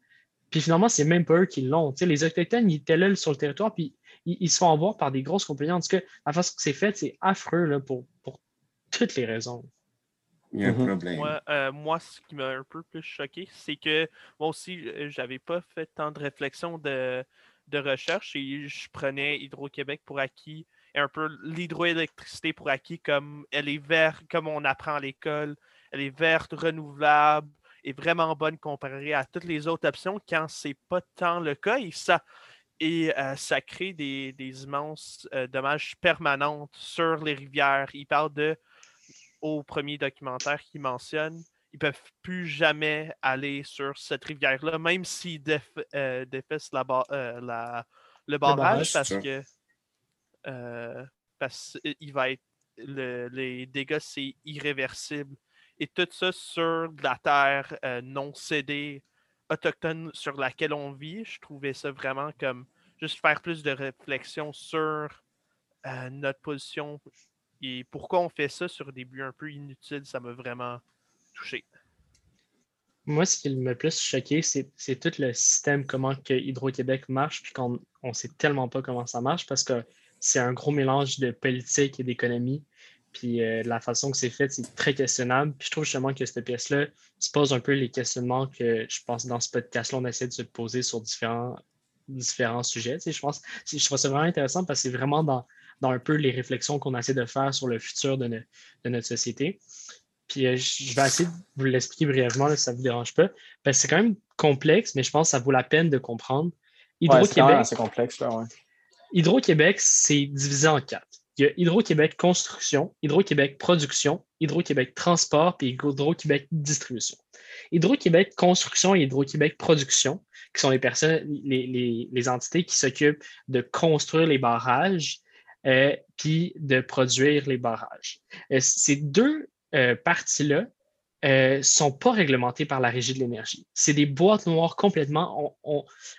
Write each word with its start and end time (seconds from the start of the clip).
puis 0.50 0.62
finalement, 0.62 0.90
c'est 0.90 1.06
même 1.06 1.26
pas 1.26 1.42
eux 1.42 1.46
qui 1.46 1.62
l'ont. 1.62 1.94
les 2.00 2.24
Autochtones, 2.24 2.70
ils 2.70 2.78
étaient 2.78 2.98
là 2.98 3.14
sur 3.16 3.32
le 3.32 3.38
territoire, 3.38 3.74
puis 3.74 3.96
ils, 4.26 4.50
se 4.50 4.58
font 4.58 4.72
avoir 4.72 4.98
par 4.98 5.12
des 5.12 5.22
grosses 5.22 5.46
compagnies. 5.46 5.72
En 5.72 5.80
tout 5.80 5.88
cas, 5.90 6.02
la 6.26 6.34
façon 6.34 6.56
que 6.56 6.62
c'est 6.62 6.74
fait, 6.74 6.98
c'est 6.98 7.18
affreux 7.22 7.66
là, 7.66 7.80
pour, 7.80 8.06
pour 8.24 8.40
toutes 8.92 9.16
les 9.16 9.26
raisons. 9.26 9.64
Il 10.52 10.62
y 10.62 10.66
a 10.66 10.70
un 10.70 10.72
mhm. 10.72 10.88
problème. 10.88 11.16
Moi, 11.18 11.42
euh, 11.50 11.72
moi, 11.72 12.00
ce 12.00 12.20
qui 12.28 12.36
m'a 12.36 12.50
un 12.50 12.64
peu 12.68 12.82
plus 12.82 13.04
choqué, 13.04 13.48
c'est 13.52 13.76
que 13.76 14.08
moi 14.40 14.50
aussi, 14.50 14.82
j'avais 15.10 15.40
pas 15.40 15.62
fait 15.76 15.90
tant 15.94 16.12
de 16.12 16.20
réflexion 16.20 16.78
de, 16.78 17.24
de 17.68 17.78
recherche 17.78 18.36
et 18.36 18.68
je 18.68 18.90
prenais 18.92 19.40
Hydro-Québec 19.40 20.02
pour 20.06 20.20
acquis 20.20 20.66
et 20.96 21.00
un 21.00 21.08
peu 21.08 21.30
l'hydroélectricité 21.44 22.52
pour 22.52 22.70
acquis 22.70 23.00
comme 23.00 23.46
elle 23.52 23.70
est 23.70 23.84
verte, 23.86 24.24
comme 24.30 24.48
on 24.48 24.66
apprend 24.66 24.96
à 24.96 25.00
l'école, 25.00 25.56
elle 25.92 26.02
est 26.02 26.18
verte, 26.18 26.54
renouvelable, 26.54 27.50
est 27.90 28.00
vraiment 28.00 28.36
bonne 28.36 28.58
comparée 28.58 29.14
à 29.14 29.26
toutes 29.26 29.44
les 29.44 29.68
autres 29.68 29.88
options 29.88 30.20
quand 30.28 30.48
c'est 30.48 30.78
pas 30.88 31.02
tant 31.16 31.40
le 31.40 31.56
cas. 31.56 31.80
Et 31.80 31.92
ça, 31.92 32.24
et, 32.80 33.18
euh, 33.18 33.36
ça 33.36 33.62
crée 33.62 33.94
des, 33.94 34.34
immenses 34.64 35.28
euh, 35.34 35.48
dommages 35.48 35.96
permanents 36.00 36.70
sur 36.74 37.24
les 37.24 37.34
rivières. 37.34 37.90
Il 37.94 38.06
parle 38.06 38.34
de, 38.34 38.56
au 39.42 39.64
premier 39.64 39.98
documentaire 39.98 40.62
qu'il 40.62 40.82
mentionne, 40.82 41.42
ils 41.74 41.76
ne 41.76 41.80
peuvent 41.80 42.02
plus 42.22 42.48
jamais 42.48 43.14
aller 43.22 43.64
sur 43.64 43.98
cette 43.98 44.26
rivière-là, 44.26 44.80
même 44.80 45.06
s'ils 45.06 45.44
euh, 45.94 46.26
défaissent 46.26 46.72
la, 46.72 46.86
la, 47.42 47.86
le 48.28 48.38
barrage, 48.38 48.94
parce 48.94 49.10
que 49.10 49.44
parce 51.38 51.78
il 52.00 52.12
va 52.12 52.32
être 52.32 52.42
les 52.78 53.66
dégâts, 53.66 54.00
c'est 54.00 54.36
irréversible 54.46 55.36
et 55.80 55.88
tout 55.88 56.08
ça 56.12 56.32
sur 56.32 56.92
de 56.92 57.04
la 57.04 57.18
terre 57.24 57.78
euh, 57.86 58.02
non 58.02 58.34
cédée 58.34 59.04
autochtone 59.50 60.12
sur 60.14 60.38
laquelle 60.38 60.74
on 60.74 60.92
vit. 60.92 61.24
Je 61.26 61.40
trouvais 61.40 61.74
ça 61.74 61.92
vraiment 61.92 62.32
comme 62.40 62.66
juste 63.00 63.20
faire 63.20 63.42
plus 63.42 63.64
de 63.64 63.72
réflexion 63.72 64.52
sur 64.54 65.10
euh, 65.86 66.10
notre 66.10 66.40
position 66.42 67.00
et 67.62 67.84
pourquoi 67.86 68.20
on 68.20 68.30
fait 68.30 68.50
ça 68.50 68.68
sur 68.68 68.92
des 68.94 69.06
buts 69.06 69.24
un 69.24 69.34
peu 69.34 69.52
inutiles. 69.52 70.06
Ça 70.06 70.20
m'a 70.20 70.32
vraiment 70.32 70.80
touché. 71.34 71.66
Moi, 73.06 73.26
ce 73.26 73.40
qui 73.40 73.56
m'a 73.56 73.76
plus 73.76 74.00
choqué, 74.00 74.42
c'est 74.42 75.00
tout 75.00 75.12
le 75.20 75.34
système, 75.34 75.86
comment 75.86 76.16
que 76.16 76.34
Hydro-Québec 76.34 77.10
marche, 77.10 77.42
puis 77.42 77.54
qu'on 77.54 77.80
ne 78.04 78.14
sait 78.14 78.30
tellement 78.38 78.70
pas 78.70 78.82
comment 78.82 79.08
ça 79.08 79.20
marche 79.20 79.48
parce 79.48 79.64
que 79.64 79.84
c'est 80.20 80.40
un 80.40 80.54
gros 80.54 80.72
mélange 80.72 81.18
de 81.20 81.32
politique 81.32 82.00
et 82.00 82.04
d'économie. 82.04 82.64
Puis 83.14 83.42
euh, 83.44 83.64
la 83.64 83.80
façon 83.80 84.12
que 84.12 84.18
c'est 84.18 84.30
fait, 84.30 84.52
c'est 84.52 84.76
très 84.76 84.94
questionnable. 84.94 85.54
Puis 85.58 85.68
je 85.68 85.72
trouve 85.72 85.84
justement 85.84 86.14
que 86.14 86.26
cette 86.26 86.46
pièce-là 86.46 86.88
se 87.18 87.32
pose 87.32 87.54
un 87.54 87.60
peu 87.60 87.74
les 87.74 87.90
questionnements 87.90 88.48
que 88.48 88.86
je 88.88 89.00
pense 89.06 89.26
dans 89.26 89.40
ce 89.40 89.50
podcast-là, 89.50 90.00
on 90.00 90.06
essaie 90.06 90.28
de 90.28 90.34
se 90.34 90.42
poser 90.42 90.82
sur 90.82 91.02
différents, 91.02 91.56
différents 92.08 92.64
sujets. 92.64 92.98
je 93.06 93.20
pense, 93.20 93.42
je 93.66 93.84
trouve 93.84 93.98
ça 93.98 94.10
vraiment 94.10 94.24
intéressant 94.24 94.64
parce 94.64 94.82
que 94.82 94.90
c'est 94.90 94.98
vraiment 94.98 95.24
dans, 95.24 95.46
dans, 95.82 95.92
un 95.92 96.00
peu 96.00 96.14
les 96.14 96.32
réflexions 96.32 96.80
qu'on 96.80 96.96
essaie 96.96 97.14
de 97.14 97.26
faire 97.26 97.54
sur 97.54 97.68
le 97.68 97.80
futur 97.80 98.18
de, 98.18 98.28
de 98.28 98.90
notre 98.90 99.08
société. 99.08 99.60
Puis 100.28 100.46
euh, 100.46 100.56
je 100.56 100.94
vais 100.94 101.08
essayer 101.08 101.28
de 101.28 101.34
vous 101.58 101.66
l'expliquer 101.66 102.06
brièvement, 102.06 102.50
si 102.52 102.58
ça 102.58 102.72
ne 102.72 102.78
vous 102.78 102.84
dérange 102.84 103.16
pas. 103.16 103.30
Parce 103.64 103.78
que 103.78 103.82
c'est 103.82 103.88
quand 103.88 104.04
même 104.04 104.16
complexe, 104.38 104.94
mais 104.94 105.04
je 105.04 105.10
pense 105.10 105.28
que 105.28 105.32
ça 105.32 105.40
vaut 105.40 105.52
la 105.52 105.64
peine 105.64 105.90
de 105.90 105.98
comprendre. 105.98 106.52
Hydro-Québec, 107.02 107.66
c'est 107.66 107.76
complexe, 107.76 108.20
là, 108.20 108.30
ouais. 108.30 108.46
Hydro-Québec, 109.14 109.78
c'est 109.80 110.26
divisé 110.28 110.68
en 110.68 110.82
quatre 110.82 111.19
il 111.40 111.44
y 111.44 111.46
a 111.48 111.52
Hydro-Québec 111.56 112.18
Construction, 112.18 112.94
Hydro-Québec 113.02 113.58
Production, 113.60 114.26
Hydro-Québec 114.42 114.94
Transport 114.94 115.58
et 115.62 115.70
Hydro-Québec 115.70 116.48
Distribution. 116.52 117.18
Hydro-Québec 117.72 118.34
Construction 118.36 118.94
et 118.94 119.04
Hydro-Québec 119.04 119.58
Production, 119.58 120.22
qui 120.54 120.60
sont 120.60 120.70
les 120.70 120.80
personnes, 120.80 121.26
les, 121.46 122.30
entités 122.30 122.66
qui 122.66 122.76
s'occupent 122.76 123.24
de 123.48 123.62
construire 123.62 124.28
les 124.28 124.38
barrages 124.38 125.20
euh, 125.66 125.96
puis 126.18 126.54
de 126.58 126.82
produire 126.82 127.48
les 127.48 127.58
barrages. 127.58 128.20
Euh, 128.52 128.60
ces 128.60 128.98
deux 128.98 129.48
euh, 129.76 129.96
parties-là 129.96 130.66
ne 131.24 131.62
sont 131.62 131.92
pas 131.92 132.12
réglementées 132.12 132.66
par 132.66 132.82
la 132.82 132.90
Régie 132.90 133.14
de 133.14 133.20
l'énergie. 133.20 133.66
C'est 133.74 133.94
des 133.94 134.06
boîtes 134.06 134.46
noires 134.46 134.76
complètement. 134.76 135.58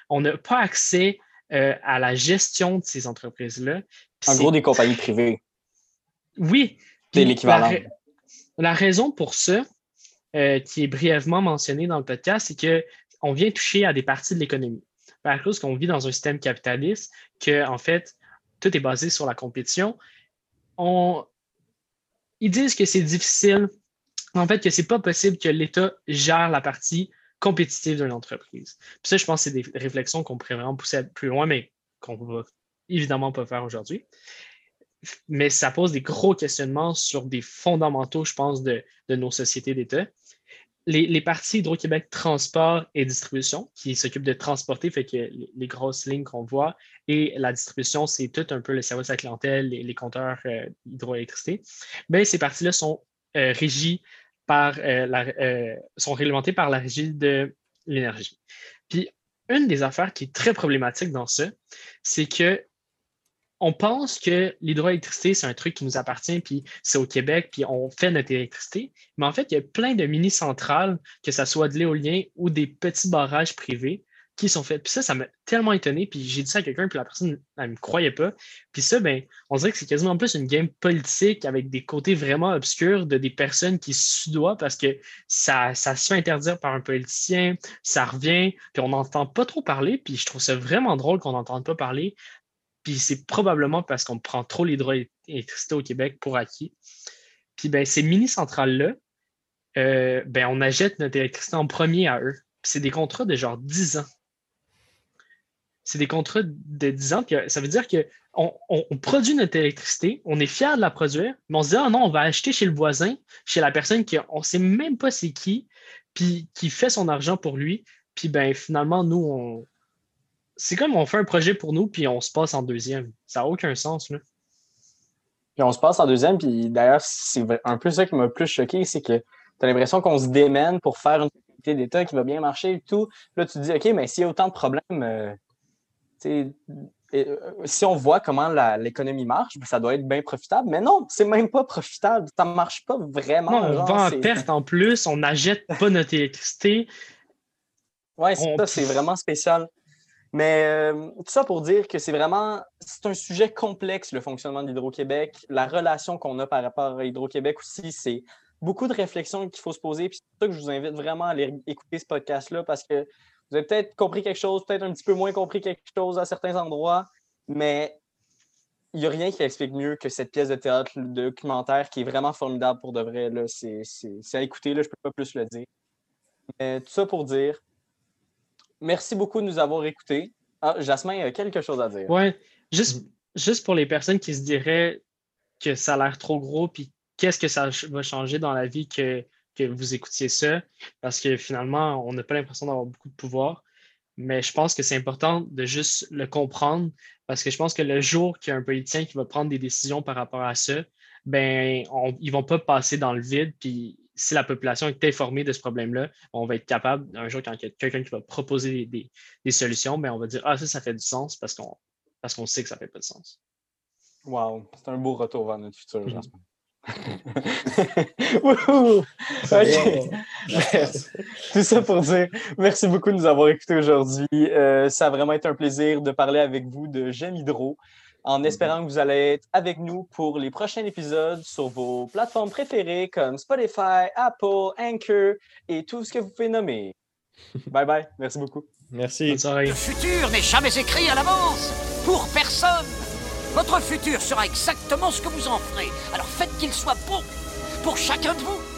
On 0.08 0.20
n'a 0.20 0.36
pas 0.38 0.60
accès 0.60 1.18
à 1.50 1.98
la 1.98 2.14
gestion 2.14 2.78
de 2.78 2.84
ces 2.84 3.06
entreprises-là. 3.06 3.82
En 4.26 4.36
gros, 4.36 4.52
des 4.52 4.62
compagnies 4.62 4.94
privées. 4.94 5.42
Oui. 6.38 6.78
C'est 7.12 7.24
l'équivalent. 7.24 7.72
La, 8.58 8.72
raison 8.72 9.10
pour 9.10 9.34
ça, 9.34 9.64
euh, 10.36 10.60
qui 10.60 10.84
est 10.84 10.86
brièvement 10.86 11.42
mentionnée 11.42 11.86
dans 11.86 11.98
le 11.98 12.04
podcast, 12.04 12.46
c'est 12.48 12.84
qu'on 13.20 13.32
vient 13.32 13.50
toucher 13.50 13.84
à 13.84 13.92
des 13.92 14.02
parties 14.02 14.34
de 14.34 14.40
l'économie. 14.40 14.84
À 15.24 15.38
cause 15.38 15.58
qu'on 15.58 15.74
vit 15.76 15.86
dans 15.86 16.06
un 16.06 16.12
système 16.12 16.38
capitaliste, 16.38 17.12
que 17.40 17.66
en 17.66 17.78
fait, 17.78 18.16
tout 18.60 18.74
est 18.76 18.80
basé 18.80 19.10
sur 19.10 19.26
la 19.26 19.34
compétition. 19.34 19.98
On... 20.78 21.24
Ils 22.40 22.50
disent 22.50 22.74
que 22.74 22.84
c'est 22.84 23.02
difficile, 23.02 23.68
en 24.34 24.46
fait, 24.46 24.62
que 24.62 24.70
c'est 24.70 24.86
pas 24.86 24.98
possible 24.98 25.36
que 25.36 25.48
l'État 25.48 25.92
gère 26.06 26.48
la 26.48 26.60
partie 26.60 27.10
compétitive 27.40 27.96
d'une 27.96 28.12
entreprise. 28.12 28.78
Ça, 29.02 29.16
je 29.16 29.24
pense 29.24 29.44
que 29.44 29.50
c'est 29.50 29.62
des 29.62 29.78
réflexions 29.78 30.22
qu'on 30.22 30.38
pourrait 30.38 30.54
vraiment 30.54 30.76
pousser 30.76 31.02
plus 31.04 31.28
loin, 31.28 31.46
mais 31.46 31.72
qu'on 31.98 32.16
va 32.16 32.44
évidemment 32.88 33.32
pas 33.32 33.46
faire 33.46 33.64
aujourd'hui. 33.64 34.04
Mais 35.28 35.48
ça 35.48 35.70
pose 35.70 35.92
des 35.92 36.02
gros 36.02 36.34
questionnements 36.34 36.94
sur 36.94 37.24
des 37.24 37.40
fondamentaux, 37.40 38.24
je 38.24 38.34
pense, 38.34 38.62
de, 38.62 38.84
nos 39.08 39.30
sociétés 39.30 39.74
d'État. 39.74 40.06
Les, 40.86 41.06
les, 41.06 41.20
parties 41.20 41.58
Hydro-Québec 41.58 42.08
Transport 42.10 42.86
et 42.94 43.04
Distribution, 43.04 43.70
qui 43.74 43.94
s'occupent 43.96 44.24
de 44.24 44.32
transporter, 44.32 44.90
fait 44.90 45.04
que 45.04 45.30
les, 45.56 45.66
grosses 45.66 46.06
lignes 46.06 46.24
qu'on 46.24 46.44
voit, 46.44 46.76
et 47.06 47.34
la 47.36 47.52
distribution, 47.52 48.06
c'est 48.06 48.28
tout 48.28 48.46
un 48.50 48.60
peu 48.60 48.74
le 48.74 48.82
service 48.82 49.08
à 49.08 49.14
la 49.14 49.16
clientèle, 49.18 49.68
les, 49.68 49.94
compteurs 49.94 50.38
euh, 50.46 50.68
hydroélectricité. 50.86 51.62
Mais 52.08 52.24
ces 52.24 52.38
parties-là 52.38 52.72
sont 52.72 53.02
euh, 53.36 53.52
régies 53.52 54.02
euh, 54.50 55.06
euh, 55.40 55.76
sont 55.96 56.14
réglementés 56.14 56.52
par 56.52 56.70
la 56.70 56.78
Régie 56.78 57.12
de 57.12 57.54
l'énergie. 57.86 58.38
Puis, 58.88 59.08
une 59.48 59.66
des 59.66 59.82
affaires 59.82 60.12
qui 60.12 60.24
est 60.24 60.32
très 60.32 60.52
problématique 60.54 61.10
dans 61.10 61.26
ça, 61.26 61.46
c'est 62.02 62.26
que 62.26 62.64
on 63.62 63.74
pense 63.74 64.18
que 64.18 64.56
l'hydroélectricité, 64.62 65.34
c'est 65.34 65.46
un 65.46 65.52
truc 65.52 65.74
qui 65.74 65.84
nous 65.84 65.98
appartient, 65.98 66.40
puis 66.40 66.64
c'est 66.82 66.96
au 66.96 67.06
Québec, 67.06 67.50
puis 67.52 67.64
on 67.66 67.90
fait 67.90 68.10
notre 68.10 68.32
électricité. 68.32 68.92
Mais 69.18 69.26
en 69.26 69.32
fait, 69.32 69.52
il 69.52 69.54
y 69.54 69.58
a 69.58 69.60
plein 69.60 69.94
de 69.94 70.06
mini-centrales, 70.06 70.98
que 71.22 71.30
ce 71.30 71.44
soit 71.44 71.68
de 71.68 71.78
l'éolien 71.78 72.22
ou 72.36 72.48
des 72.48 72.66
petits 72.66 73.10
barrages 73.10 73.54
privés, 73.54 74.02
qui 74.40 74.48
sont 74.48 74.62
faites. 74.62 74.82
Puis 74.82 74.92
ça, 74.92 75.02
ça 75.02 75.14
m'a 75.14 75.26
tellement 75.44 75.72
étonné. 75.72 76.06
Puis 76.06 76.24
j'ai 76.24 76.42
dit 76.42 76.50
ça 76.50 76.60
à 76.60 76.62
quelqu'un, 76.62 76.88
puis 76.88 76.96
la 76.96 77.04
personne, 77.04 77.40
elle 77.58 77.66
ne 77.66 77.70
me 77.72 77.76
croyait 77.76 78.10
pas. 78.10 78.32
Puis 78.72 78.80
ça, 78.80 78.98
ben, 78.98 79.22
on 79.50 79.56
dirait 79.56 79.70
que 79.70 79.78
c'est 79.78 79.86
quasiment 79.86 80.16
plus 80.16 80.34
une 80.34 80.46
game 80.46 80.68
politique 80.68 81.44
avec 81.44 81.68
des 81.68 81.84
côtés 81.84 82.14
vraiment 82.14 82.52
obscurs 82.52 83.06
de 83.06 83.18
des 83.18 83.30
personnes 83.30 83.78
qui 83.78 83.92
se 83.92 84.30
doivent 84.30 84.56
parce 84.56 84.76
que 84.76 84.98
ça, 85.28 85.74
ça 85.74 85.94
se 85.94 86.06
fait 86.06 86.14
interdire 86.14 86.58
par 86.58 86.74
un 86.74 86.80
politicien, 86.80 87.56
ça 87.82 88.06
revient, 88.06 88.54
puis 88.72 88.82
on 88.82 88.88
n'entend 88.88 89.26
pas 89.26 89.44
trop 89.44 89.62
parler. 89.62 89.98
Puis 89.98 90.16
je 90.16 90.24
trouve 90.24 90.40
ça 90.40 90.56
vraiment 90.56 90.96
drôle 90.96 91.20
qu'on 91.20 91.32
n'entende 91.32 91.64
pas 91.64 91.74
parler. 91.74 92.14
Puis 92.82 92.98
c'est 92.98 93.26
probablement 93.26 93.82
parce 93.82 94.04
qu'on 94.04 94.18
prend 94.18 94.42
trop 94.42 94.64
l'hydroélectricité 94.64 95.74
au 95.74 95.82
Québec 95.82 96.18
pour 96.18 96.38
acquis. 96.38 96.72
Puis 97.56 97.68
ben, 97.68 97.84
ces 97.84 98.02
mini-centrales-là, 98.02 98.94
euh, 99.76 100.24
ben, 100.26 100.46
on 100.46 100.62
achète 100.62 100.98
notre 100.98 101.16
électricité 101.16 101.56
en 101.56 101.66
premier 101.66 102.08
à 102.08 102.20
eux. 102.22 102.36
c'est 102.62 102.80
des 102.80 102.90
contrats 102.90 103.26
de 103.26 103.36
genre 103.36 103.58
10 103.58 103.98
ans 103.98 104.06
c'est 105.90 105.98
des 105.98 106.06
contrats 106.06 106.42
de 106.44 106.90
10 106.90 107.14
ans. 107.14 107.24
ça 107.48 107.60
veut 107.60 107.66
dire 107.66 107.88
qu'on 107.88 108.54
on, 108.68 108.96
produit 108.98 109.34
notre 109.34 109.56
électricité, 109.56 110.22
on 110.24 110.38
est 110.38 110.46
fier 110.46 110.76
de 110.76 110.80
la 110.80 110.90
produire, 110.92 111.34
mais 111.48 111.58
on 111.58 111.64
se 111.64 111.70
dit, 111.70 111.76
ah 111.76 111.90
non, 111.90 112.04
on 112.04 112.10
va 112.10 112.20
acheter 112.20 112.52
chez 112.52 112.64
le 112.64 112.72
voisin, 112.72 113.16
chez 113.44 113.60
la 113.60 113.72
personne 113.72 114.04
qui 114.04 114.16
on 114.28 114.38
ne 114.38 114.44
sait 114.44 114.60
même 114.60 114.96
pas 114.96 115.10
c'est 115.10 115.32
qui, 115.32 115.66
puis 116.14 116.48
qui 116.54 116.70
fait 116.70 116.90
son 116.90 117.08
argent 117.08 117.36
pour 117.36 117.56
lui. 117.56 117.84
Puis 118.14 118.28
ben, 118.28 118.54
finalement, 118.54 119.02
nous, 119.02 119.16
on. 119.16 119.66
C'est 120.56 120.76
comme 120.76 120.94
on 120.94 121.06
fait 121.06 121.16
un 121.16 121.24
projet 121.24 121.54
pour 121.54 121.72
nous, 121.72 121.88
puis 121.88 122.06
on 122.06 122.20
se 122.20 122.30
passe 122.30 122.54
en 122.54 122.62
deuxième. 122.62 123.10
Ça 123.26 123.40
n'a 123.40 123.46
aucun 123.46 123.74
sens. 123.74 124.10
Là. 124.10 124.18
Puis 125.56 125.64
on 125.64 125.72
se 125.72 125.80
passe 125.80 125.98
en 125.98 126.06
deuxième, 126.06 126.38
puis 126.38 126.70
d'ailleurs, 126.70 127.00
c'est 127.02 127.44
un 127.64 127.78
peu 127.78 127.90
ça 127.90 128.06
qui 128.06 128.14
m'a 128.14 128.28
plus 128.28 128.46
choqué, 128.46 128.84
c'est 128.84 129.02
que 129.02 129.18
tu 129.18 129.24
as 129.60 129.66
l'impression 129.66 130.00
qu'on 130.00 130.18
se 130.18 130.28
démène 130.28 130.78
pour 130.78 130.98
faire 130.98 131.22
une 131.22 131.30
d'État 131.76 132.04
qui 132.04 132.14
va 132.14 132.22
bien 132.22 132.40
marcher 132.40 132.74
et 132.74 132.80
tout. 132.80 133.08
Là, 133.36 133.44
tu 133.44 133.54
te 133.54 133.58
dis, 133.58 133.72
OK, 133.72 133.84
mais 133.92 134.06
s'il 134.06 134.22
y 134.22 134.24
a 134.24 134.28
autant 134.28 134.46
de 134.46 134.52
problèmes, 134.52 135.02
euh, 135.02 135.34
euh, 136.26 136.46
si 137.64 137.84
on 137.84 137.96
voit 137.96 138.20
comment 138.20 138.48
l'économie 138.76 139.24
marche, 139.24 139.58
ben, 139.58 139.66
ça 139.66 139.80
doit 139.80 139.94
être 139.94 140.06
bien 140.06 140.22
profitable. 140.22 140.68
Mais 140.70 140.80
non, 140.80 141.06
c'est 141.08 141.24
même 141.24 141.48
pas 141.48 141.64
profitable. 141.64 142.28
Ça 142.36 142.44
ne 142.44 142.54
marche 142.54 142.84
pas 142.86 142.96
vraiment. 142.98 143.62
on 143.62 143.84
vend 143.84 144.06
en 144.06 144.20
perte 144.20 144.48
en 144.50 144.62
plus, 144.62 145.06
on 145.06 145.16
n'achète 145.16 145.66
pas 145.78 145.90
notre 145.90 146.14
électricité. 146.14 146.88
Oui, 148.16 148.36
c'est 148.36 148.56
ça, 148.56 148.66
c'est 148.66 148.84
vraiment 148.84 149.16
spécial. 149.16 149.66
Mais 150.32 150.62
euh, 150.64 151.08
tout 151.16 151.24
ça 151.26 151.42
pour 151.42 151.60
dire 151.62 151.88
que 151.88 151.98
c'est 151.98 152.12
vraiment 152.12 152.62
c'est 152.78 153.06
un 153.06 153.14
sujet 153.14 153.52
complexe, 153.52 154.12
le 154.12 154.20
fonctionnement 154.20 154.62
d'Hydro-Québec. 154.62 155.36
La 155.48 155.66
relation 155.66 156.18
qu'on 156.18 156.38
a 156.38 156.46
par 156.46 156.62
rapport 156.62 156.98
à 156.98 157.04
Hydro-Québec 157.04 157.58
aussi, 157.58 157.90
c'est 157.90 158.22
beaucoup 158.62 158.86
de 158.86 158.94
réflexions 158.94 159.48
qu'il 159.48 159.60
faut 159.60 159.72
se 159.72 159.80
poser. 159.80 160.08
Puis 160.08 160.18
c'est 160.18 160.28
pour 160.28 160.38
ça 160.40 160.46
que 160.46 160.52
je 160.52 160.60
vous 160.60 160.70
invite 160.70 160.94
vraiment 160.94 161.24
à 161.24 161.30
aller 161.30 161.54
écouter 161.66 161.98
ce 161.98 162.06
podcast-là 162.06 162.62
parce 162.62 162.84
que 162.84 163.06
vous 163.50 163.56
avez 163.56 163.66
peut-être 163.66 163.96
compris 163.96 164.22
quelque 164.22 164.38
chose, 164.38 164.64
peut-être 164.64 164.82
un 164.82 164.92
petit 164.92 165.04
peu 165.04 165.14
moins 165.14 165.32
compris 165.32 165.60
quelque 165.60 165.82
chose 165.96 166.18
à 166.18 166.24
certains 166.24 166.56
endroits, 166.56 167.06
mais 167.48 167.98
il 168.92 169.00
n'y 169.00 169.06
a 169.06 169.10
rien 169.10 169.30
qui 169.30 169.42
explique 169.42 169.72
mieux 169.72 169.96
que 169.96 170.08
cette 170.08 170.32
pièce 170.32 170.48
de 170.48 170.56
théâtre 170.56 170.92
de 170.96 171.30
documentaire 171.30 171.90
qui 171.90 172.00
est 172.00 172.04
vraiment 172.04 172.32
formidable 172.32 172.80
pour 172.80 172.92
de 172.92 173.00
vrai. 173.00 173.30
C'est 173.46 174.34
à 174.34 174.42
écouter, 174.42 174.74
là, 174.74 174.82
je 174.82 174.88
ne 174.88 174.90
peux 174.90 174.98
pas 175.02 175.12
plus 175.12 175.34
le 175.34 175.46
dire. 175.46 175.66
Mais 176.58 176.80
tout 176.80 176.90
ça 176.90 177.06
pour 177.06 177.24
dire, 177.24 177.60
merci 178.80 179.14
beaucoup 179.14 179.40
de 179.40 179.46
nous 179.46 179.58
avoir 179.58 179.84
écoutés. 179.84 180.32
Ah, 180.60 180.76
Jasmin, 180.80 181.20
a 181.20 181.30
quelque 181.30 181.60
chose 181.60 181.80
à 181.80 181.88
dire. 181.88 182.10
Oui, 182.10 182.32
juste, 182.72 183.06
juste 183.34 183.64
pour 183.64 183.74
les 183.74 183.86
personnes 183.86 184.18
qui 184.18 184.34
se 184.34 184.42
diraient 184.42 185.02
que 185.60 185.74
ça 185.74 185.94
a 185.94 185.96
l'air 185.96 186.18
trop 186.18 186.40
gros, 186.40 186.68
puis 186.68 186.90
qu'est-ce 187.16 187.38
que 187.38 187.48
ça 187.48 187.70
va 187.90 188.02
changer 188.02 188.38
dans 188.38 188.52
la 188.52 188.66
vie 188.66 188.88
que 188.88 189.24
que 189.54 189.64
vous 189.64 189.94
écoutiez 189.94 190.28
ça, 190.28 190.62
parce 191.00 191.20
que 191.20 191.36
finalement, 191.36 192.06
on 192.06 192.12
n'a 192.12 192.22
pas 192.22 192.34
l'impression 192.34 192.66
d'avoir 192.66 192.86
beaucoup 192.86 193.08
de 193.08 193.14
pouvoir. 193.14 193.62
Mais 194.16 194.42
je 194.42 194.52
pense 194.52 194.74
que 194.74 194.82
c'est 194.82 194.96
important 194.96 195.46
de 195.50 195.64
juste 195.64 196.06
le 196.10 196.26
comprendre, 196.26 196.90
parce 197.26 197.42
que 197.42 197.50
je 197.50 197.56
pense 197.56 197.74
que 197.74 197.82
le 197.82 198.00
jour 198.00 198.38
qu'il 198.38 198.50
y 198.50 198.54
a 198.54 198.56
un 198.56 198.62
politicien 198.62 199.04
qui 199.04 199.14
va 199.14 199.24
prendre 199.24 199.50
des 199.50 199.58
décisions 199.58 200.02
par 200.02 200.16
rapport 200.16 200.42
à 200.42 200.54
ça, 200.54 200.84
ben, 201.24 201.84
ils 202.20 202.26
ne 202.26 202.32
vont 202.32 202.42
pas 202.42 202.58
passer 202.58 202.98
dans 202.98 203.12
le 203.12 203.22
vide. 203.22 203.54
Puis 203.58 203.98
si 204.14 204.34
la 204.34 204.44
population 204.44 204.88
est 204.88 205.02
informée 205.04 205.44
de 205.44 205.52
ce 205.52 205.60
problème-là, 205.60 206.10
on 206.32 206.46
va 206.46 206.56
être 206.56 206.66
capable, 206.66 207.16
un 207.16 207.28
jour, 207.28 207.40
quand 207.42 207.52
il 207.54 207.62
y 207.62 207.66
a 207.66 207.70
quelqu'un 207.70 208.02
qui 208.02 208.10
va 208.10 208.20
proposer 208.20 208.86
des, 208.86 209.50
solutions, 209.50 209.96
ben, 209.96 210.12
on 210.12 210.18
va 210.18 210.26
dire 210.26 210.42
Ah, 210.44 210.56
ça, 210.58 210.66
ça 210.66 210.80
fait 210.80 210.94
du 210.94 211.04
sens 211.04 211.36
parce 211.36 211.54
qu'on 211.54 211.76
parce 212.20 212.34
qu'on 212.34 212.46
sait 212.46 212.62
que 212.62 212.68
ça 212.68 212.74
ne 212.74 212.80
fait 212.80 212.88
pas 212.88 212.98
de 212.98 213.04
sens. 213.04 213.40
Wow, 214.24 214.70
c'est 214.76 214.90
un 214.90 214.98
beau 214.98 215.14
retour 215.14 215.46
vers 215.46 215.58
notre 215.58 215.78
futur, 215.78 216.06
mm 216.06 216.20
Tout 221.52 221.62
ça 221.62 221.82
pour 221.82 222.00
dire 222.00 222.28
merci 222.56 222.88
beaucoup 222.88 223.10
de 223.10 223.16
nous 223.16 223.26
avoir 223.26 223.48
écoutés 223.48 223.76
aujourd'hui. 223.76 224.26
Euh, 224.32 224.88
ça 224.88 225.06
a 225.06 225.10
vraiment 225.10 225.32
été 225.32 225.46
un 225.46 225.54
plaisir 225.54 226.00
de 226.00 226.10
parler 226.10 226.40
avec 226.40 226.66
vous 226.66 226.86
de 226.86 227.10
J'aime 227.10 227.36
Hydro 227.36 227.76
en 228.24 228.44
espérant 228.44 228.80
que 228.84 228.90
vous 228.90 228.98
allez 228.98 229.34
être 229.34 229.48
avec 229.52 229.78
nous 229.78 230.04
pour 230.04 230.38
les 230.38 230.50
prochains 230.50 230.84
épisodes 230.84 231.42
sur 231.42 231.68
vos 231.68 232.06
plateformes 232.06 232.50
préférées 232.50 233.08
comme 233.08 233.38
Spotify, 233.38 234.08
Apple, 234.14 234.72
Anchor 234.78 235.34
et 235.68 235.84
tout 235.84 236.04
ce 236.04 236.12
que 236.12 236.18
vous 236.18 236.30
pouvez 236.30 236.48
nommer. 236.48 236.94
Bye 237.66 237.86
bye. 237.86 238.08
Merci 238.18 238.38
beaucoup. 238.38 238.64
Merci. 238.90 239.32
Le 239.32 239.72
futur 239.74 240.30
n'est 240.30 240.42
jamais 240.42 240.76
écrit 240.76 241.08
à 241.08 241.14
l'avance 241.14 241.72
pour 242.04 242.26
personne. 242.34 242.99
Votre 243.54 243.80
futur 243.80 244.20
sera 244.22 244.46
exactement 244.46 245.10
ce 245.10 245.20
que 245.20 245.28
vous 245.28 245.48
en 245.48 245.58
ferez. 245.58 245.90
Alors 246.14 246.26
faites 246.26 246.56
qu'il 246.58 246.72
soit 246.72 246.96
bon 247.08 247.22
pour 247.82 247.96
chacun 247.96 248.34
de 248.34 248.40
vous. 248.40 248.69